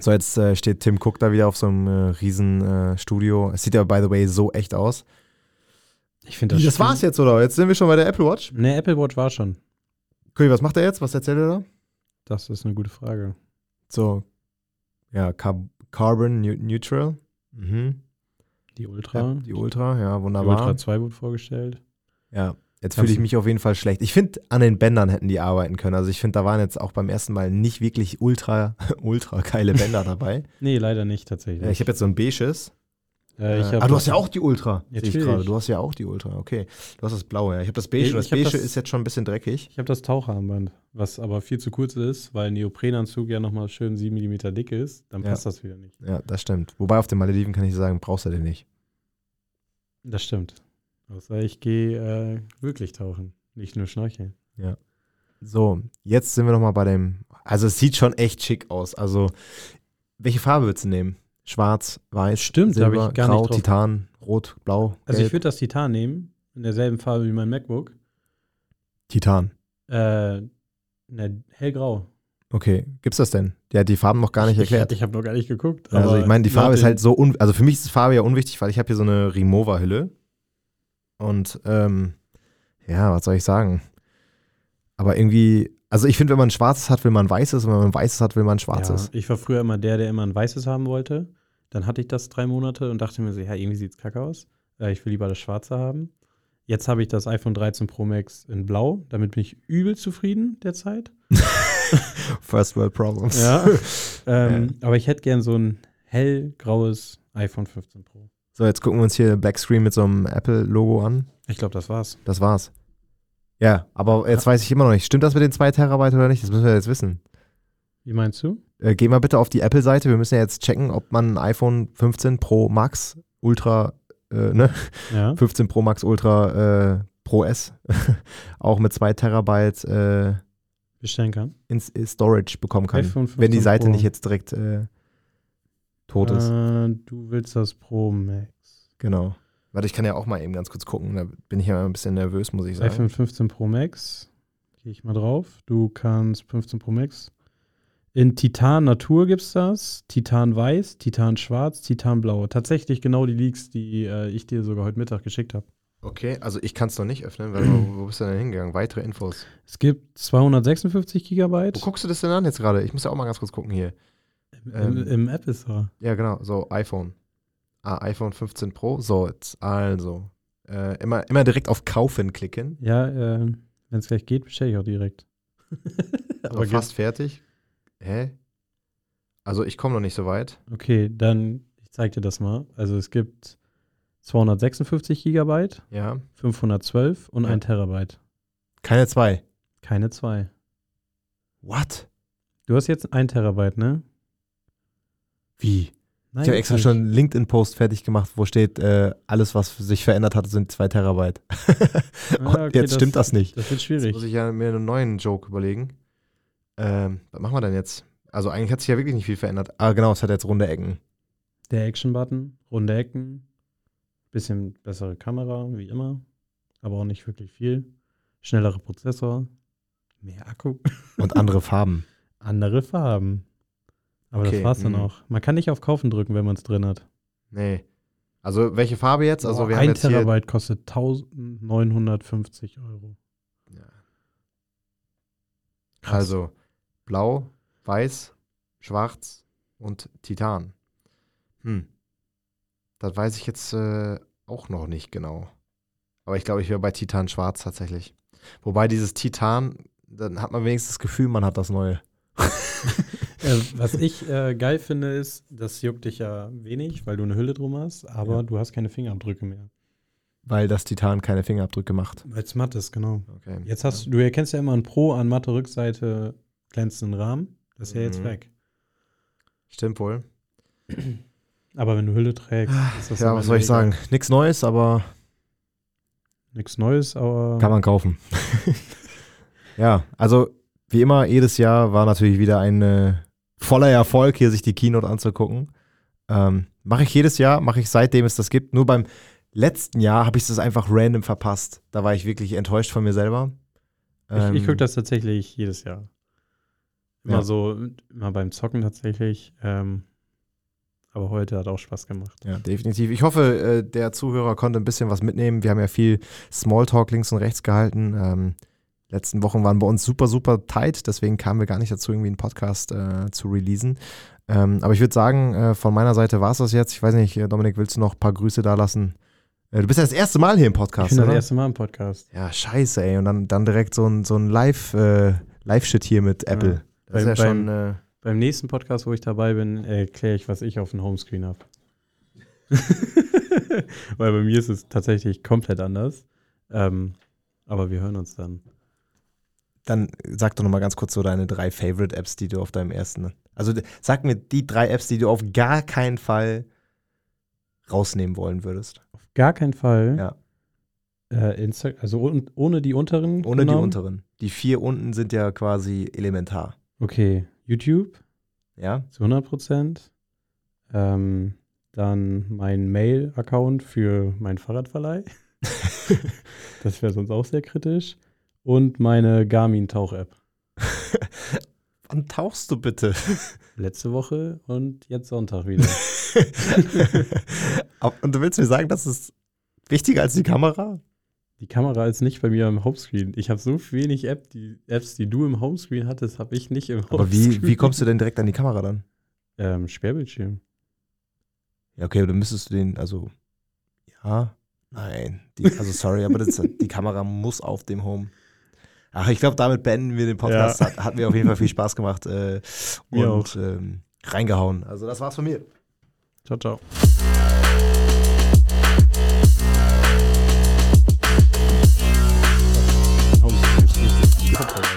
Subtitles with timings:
[0.00, 3.50] So, jetzt äh, steht Tim Cook da wieder auf so einem äh, riesen äh, Studio.
[3.52, 5.04] Es sieht ja, by the way, so echt aus.
[6.26, 6.86] Ich finde das Das, schlimm.
[6.88, 7.40] war's jetzt, oder?
[7.40, 8.52] Jetzt sind wir schon bei der Apple Watch.
[8.52, 9.56] Ne, Apple Watch war schon.
[10.38, 11.00] Cool, was macht er jetzt?
[11.00, 11.62] Was erzählt er da?
[12.24, 13.34] Das ist eine gute Frage.
[13.88, 14.22] So,
[15.12, 17.16] ja, Car Carbon neu- Neutral.
[17.52, 18.02] Mhm.
[18.76, 19.18] Die Ultra.
[19.20, 20.58] Ja, die Ultra, ja, die wunderbar.
[20.60, 21.80] Ultra 2 wurde vorgestellt.
[22.30, 24.02] Ja, jetzt fühle ich mich auf jeden Fall schlecht.
[24.02, 25.94] Ich finde, an den Bändern hätten die arbeiten können.
[25.96, 29.72] Also ich finde, da waren jetzt auch beim ersten Mal nicht wirklich ultra, ultra geile
[29.72, 30.42] Bänder dabei.
[30.60, 31.64] Nee, leider nicht tatsächlich.
[31.64, 32.72] Ja, ich habe jetzt so ein beiges.
[33.38, 34.84] Äh, ich Äh, ah, du hast ja auch die Ultra.
[34.90, 35.44] sehe ich gerade.
[35.44, 36.36] Du hast ja auch die Ultra.
[36.36, 36.66] Okay.
[36.98, 37.60] Du hast das blaue, ja.
[37.62, 38.12] Ich habe das beige.
[38.12, 39.68] Das beige das- ist jetzt schon ein bisschen dreckig.
[39.70, 43.68] Ich habe das Taucherarmband, was aber viel zu kurz ist, weil ein Neoprenanzug ja nochmal
[43.68, 45.04] schön 7 mm dick ist.
[45.10, 45.30] Dann Ja.
[45.30, 45.94] passt das wieder nicht.
[46.00, 46.74] Ja, das stimmt.
[46.78, 48.66] Wobei auf den Malediven kann ich sagen, brauchst du den nicht.
[50.04, 50.54] Das stimmt.
[51.08, 51.96] Außer ich gehe
[52.36, 54.34] äh, wirklich tauchen, nicht nur schnorcheln.
[55.40, 57.20] So, jetzt sind wir nochmal bei dem.
[57.44, 58.96] Also, es sieht schon echt schick aus.
[58.96, 59.28] Also,
[60.18, 61.16] welche Farbe würdest du nehmen?
[61.48, 64.96] Schwarz, weiß, Stimmt, Silber, ich gar Grau, Titan, Rot, Blau.
[65.06, 67.96] Also ich würde das Titan nehmen, in derselben Farbe wie mein MacBook.
[69.08, 69.52] Titan.
[69.88, 70.42] Äh,
[71.08, 72.06] ne, hellgrau.
[72.50, 73.54] Okay, gibt's das denn?
[73.72, 74.92] Der hat die Farben noch gar nicht erklärt.
[74.92, 75.90] Ich, ich habe noch gar nicht geguckt.
[75.90, 77.16] also, ich meine, die Farbe ist halt so.
[77.16, 80.10] Un also, für mich ist Farbe ja unwichtig, weil ich habe hier so eine Remover-Hülle.
[81.16, 82.12] Und, ähm,
[82.86, 83.80] ja, was soll ich sagen?
[84.98, 85.74] Aber irgendwie.
[85.88, 87.64] Also, ich finde, wenn man ein schwarzes hat, will man ein weißes.
[87.64, 89.10] Und wenn man ein weißes hat, will man ein schwarzes.
[89.14, 91.28] Ja, ich war früher immer der, der immer ein weißes haben wollte.
[91.70, 94.20] Dann hatte ich das drei Monate und dachte mir so, ja, irgendwie sieht es kacke
[94.20, 94.46] aus.
[94.80, 96.12] Äh, ich will lieber das Schwarze haben.
[96.64, 99.04] Jetzt habe ich das iPhone 13 Pro Max in Blau.
[99.08, 101.10] Damit bin ich übel zufrieden derzeit.
[102.42, 103.40] First World Problems.
[103.40, 103.66] Ja.
[104.26, 108.28] ähm, Aber ich hätte gern so ein hellgraues iPhone 15 Pro.
[108.52, 111.28] So, jetzt gucken wir uns hier Black Screen mit so einem Apple-Logo an.
[111.46, 112.18] Ich glaube, das war's.
[112.24, 112.72] Das war's.
[113.60, 115.06] Ja, aber jetzt weiß ich immer noch nicht.
[115.06, 116.42] Stimmt das mit den 2 Terabyte oder nicht?
[116.42, 117.20] Das müssen wir jetzt wissen.
[118.08, 118.56] Wie meinst du?
[118.78, 120.08] Äh, geh mal bitte auf die Apple-Seite.
[120.08, 123.92] Wir müssen ja jetzt checken, ob man ein iPhone 15 Pro Max Ultra,
[124.32, 124.70] äh, ne?
[125.12, 125.36] Ja.
[125.36, 127.74] 15 Pro Max Ultra äh, Pro S
[128.58, 130.32] auch mit 2 Terabyte äh,
[131.00, 131.54] Bestellen kann.
[131.68, 133.00] ins in Storage bekommen kann.
[133.00, 133.92] iPhone 15 wenn die Seite Pro.
[133.92, 134.86] nicht jetzt direkt äh,
[136.06, 136.48] tot ist.
[136.48, 138.88] Äh, du willst das Pro Max.
[138.96, 139.36] Genau.
[139.72, 141.14] Warte, ich kann ja auch mal eben ganz kurz gucken.
[141.14, 142.90] Da bin ich ja ein bisschen nervös, muss ich sagen.
[142.90, 144.30] iPhone 15 Pro Max.
[144.82, 145.58] Gehe ich mal drauf.
[145.66, 147.30] Du kannst 15 Pro Max.
[148.18, 150.04] In Titan Natur gibt es das.
[150.08, 152.48] Titan Weiß, Titan Schwarz, Titan Blau.
[152.48, 155.64] Tatsächlich genau die Leaks, die äh, ich dir sogar heute Mittag geschickt habe.
[156.00, 158.74] Okay, also ich kann es noch nicht öffnen, weil wo, wo bist du denn hingegangen?
[158.74, 159.46] Weitere Infos.
[159.64, 162.82] Es gibt 256 Gigabyte Wo guckst du das denn an jetzt gerade?
[162.82, 163.92] Ich muss ja auch mal ganz kurz gucken hier.
[164.64, 165.92] im, ähm, im, im Apple Store.
[166.00, 167.14] Ja, genau, so iPhone.
[167.82, 169.00] Ah, iPhone 15 Pro.
[169.00, 170.28] So, jetzt also.
[170.68, 172.78] Äh, immer, immer direkt auf Kaufen klicken.
[172.80, 173.52] Ja, äh,
[173.90, 175.24] wenn es gleich geht, bestelle ich auch direkt.
[176.42, 177.42] Aber fast fertig.
[178.00, 178.30] Hä?
[179.44, 180.58] Also ich komme noch nicht so weit.
[180.70, 182.66] Okay, dann, ich zeige dir das mal.
[182.76, 183.58] Also es gibt
[184.22, 186.18] 256 Gigabyte, Ja.
[186.34, 187.50] 512 und Ja.
[187.50, 188.20] 1 Terabyte.
[188.82, 189.42] Keine zwei.
[189.80, 190.50] Keine zwei.
[191.62, 192.08] What?
[192.66, 194.02] Du hast jetzt 1 Terabyte, ne?
[195.58, 195.90] Wie?
[196.32, 196.82] Nein, ich habe extra nicht.
[196.82, 200.86] schon einen LinkedIn-Post fertig gemacht, wo steht, äh, alles, was sich verändert hat, sind zwei
[200.86, 201.40] Terabyte.
[202.38, 203.56] Und Ah, okay, jetzt stimmt das nicht.
[203.56, 204.12] Das wird Jetzt schwierig.
[204.12, 205.94] muss ich ja mir einen neuen Joke überlegen.
[206.78, 208.06] Ähm, was machen wir denn jetzt?
[208.30, 209.74] Also eigentlich hat sich ja wirklich nicht viel verändert.
[209.78, 211.00] Ah, genau, es hat jetzt runde Ecken.
[211.70, 213.46] Der Action-Button, runde Ecken,
[214.30, 216.20] bisschen bessere Kamera, wie immer,
[216.80, 217.92] aber auch nicht wirklich viel.
[218.40, 219.46] Schnellere Prozessor,
[220.20, 220.76] mehr Akku,
[221.18, 222.06] Und andere Farben.
[222.38, 223.44] andere Farben.
[224.30, 225.00] Aber Okay, das war's dann mhm.
[225.00, 225.22] auch.
[225.28, 227.06] Man kann nicht auf Kaufen drücken, wenn man es drin hat.
[227.50, 227.84] Nee.
[228.42, 229.44] Also welche Farbe jetzt?
[229.44, 233.16] Also Boah, wir haben ein jetzt hier Terabyte kostet 1950 Euro.
[236.00, 236.14] Krass.
[236.14, 236.50] also
[237.08, 237.50] blau,
[237.84, 238.34] weiß,
[238.80, 239.44] schwarz
[239.78, 240.74] und Titan.
[241.62, 241.88] Hm.
[242.98, 245.48] Das weiß ich jetzt äh, auch noch nicht genau.
[246.24, 248.14] Aber ich glaube, ich wäre bei Titan schwarz tatsächlich.
[248.62, 252.00] Wobei dieses Titan, dann hat man wenigstens das Gefühl, man hat das neue.
[253.40, 257.36] Äh, was ich äh, geil finde, ist, das juckt dich ja wenig, weil du eine
[257.36, 258.42] Hülle drum hast, aber Ja.
[258.42, 259.70] du hast keine Fingerabdrücke mehr.
[260.42, 262.24] Weil das Titan keine Fingerabdrücke macht.
[262.28, 263.22] Weil es matt ist, genau.
[263.36, 263.60] Okay.
[263.64, 266.34] Jetzt hast du, du erkennst ja immer ein Pro an matte Rückseite
[266.70, 267.56] glänzenden Rahmen.
[267.76, 268.24] Das ist ja jetzt Mhm.
[268.24, 268.50] weg.
[269.68, 270.24] Stimmt wohl.
[271.76, 273.94] Aber wenn du Hülle trägst, ist das Ja, was soll ich sagen?
[274.10, 275.04] Nichts Neues, aber
[276.54, 278.16] Nichts Neues, aber kann man kaufen.
[279.76, 280.48] ja, also
[280.88, 283.14] wie immer, jedes Jahr war natürlich wieder ein äh,
[283.58, 285.70] voller Erfolg, hier sich die Keynote anzugucken.
[286.28, 288.72] Ähm, mache ich jedes Jahr, mache ich seitdem es das gibt.
[288.74, 289.04] Nur beim
[289.52, 291.82] letzten Jahr habe ich das einfach random verpasst.
[291.90, 293.52] Da war ich wirklich enttäuscht von mir selber.
[294.30, 296.08] ich, ich Ähm, gucke das tatsächlich jedes Jahr.
[297.28, 297.42] Immer Ja.
[297.44, 297.76] so,
[298.10, 299.52] immer beim Zocken tatsächlich.
[299.62, 300.02] Ähm,
[301.12, 302.38] aber heute hat auch Spaß gemacht.
[302.44, 303.10] Ja, definitiv.
[303.10, 305.62] Ich hoffe, äh, der Zuhörer konnte ein bisschen was mitnehmen.
[305.62, 306.20] Wir haben ja viel
[306.52, 308.14] Smalltalk links und rechts gehalten.
[308.20, 308.54] Ähm,
[309.10, 312.28] letzten Wochen waren bei uns super, super tight, deswegen kamen wir gar nicht dazu, irgendwie
[312.28, 313.98] einen Podcast äh, zu releasen.
[314.48, 316.92] Ähm, aber ich würde sagen, äh, von meiner Seite war es das jetzt.
[316.92, 319.14] Ich weiß nicht, Dominik, willst du noch ein paar Grüße da lassen?
[319.70, 321.34] Äh, du bist ja das erste Mal hier im ich Podcast, bin das oder?
[321.34, 322.28] erste Mal im Podcast.
[322.32, 323.16] Ja, scheiße, ey.
[323.18, 326.82] Und dann, dann direkt so ein, so ein Live, äh, Live-Shit hier mit Apple.
[327.10, 327.68] Das ist ja Beim- schon.
[327.68, 331.44] Äh, Beim nächsten Podcast, wo ich dabei bin, erkläre ich, was ich auf dem Homescreen
[331.44, 331.58] habe.
[334.18, 336.26] Weil bei mir ist es tatsächlich komplett anders.
[336.70, 337.14] Ähm,
[337.66, 338.60] aber wir hören uns dann.
[339.84, 342.90] Dann sag doch noch mal ganz kurz so deine drei Favorite-Apps, die du auf deinem
[342.90, 343.32] ersten.
[343.54, 346.66] Also sag mir die drei Apps, die du auf gar keinen Fall
[347.90, 349.00] rausnehmen wollen würdest.
[349.12, 350.16] Auf gar keinen Fall.
[350.18, 350.36] Ja.
[351.30, 352.20] Äh, Insta also
[352.54, 353.46] ohne die unteren.
[353.46, 353.84] Ohne die genommen?
[353.84, 354.22] unteren.
[354.40, 356.76] Die vier unten sind ja quasi elementar.
[357.00, 358.18] Okay, YouTube
[358.76, 359.04] Ja?
[359.10, 360.10] zu 100 Prozent.
[360.92, 361.54] Ähm,
[361.92, 365.24] dann mein Mail-Account für meinen Fahrradverleih.
[366.82, 368.16] das wäre sonst auch sehr kritisch.
[368.62, 370.34] Und meine Garmin-Tauch-App.
[372.08, 373.14] Wann tauchst du bitte?
[373.76, 375.84] Letzte Woche und jetzt Sonntag wieder.
[378.22, 379.32] Und du willst mir sagen, das ist
[379.88, 381.00] wichtiger als die Kamera?
[381.60, 383.32] Die Kamera ist nicht bei mir im Homescreen.
[383.36, 386.88] Ich habe so wenig App, die Apps, die du im Homescreen hattest, habe ich nicht
[386.88, 387.20] im Homescreen.
[387.20, 389.02] Aber wie, wie kommst du denn direkt an die Kamera dann?
[389.58, 390.60] Ähm, Sperrbildschirm.
[391.96, 393.28] Ja, okay, dann müsstest du den, also,
[394.22, 394.54] ja,
[394.90, 395.40] nein.
[395.58, 398.28] Die, also, sorry, aber das, die Kamera muss auf dem Home.
[399.10, 400.78] Ach, ich glaube, damit beenden wir den Podcast.
[400.80, 400.86] Ja.
[400.86, 402.60] Hat, hat mir auf jeden Fall viel Spaß gemacht äh,
[403.10, 404.84] und ähm, reingehauen.
[404.84, 405.60] Also, das war's von mir.
[406.44, 406.78] Ciao, ciao.
[414.58, 414.87] Homescreen ist richtig.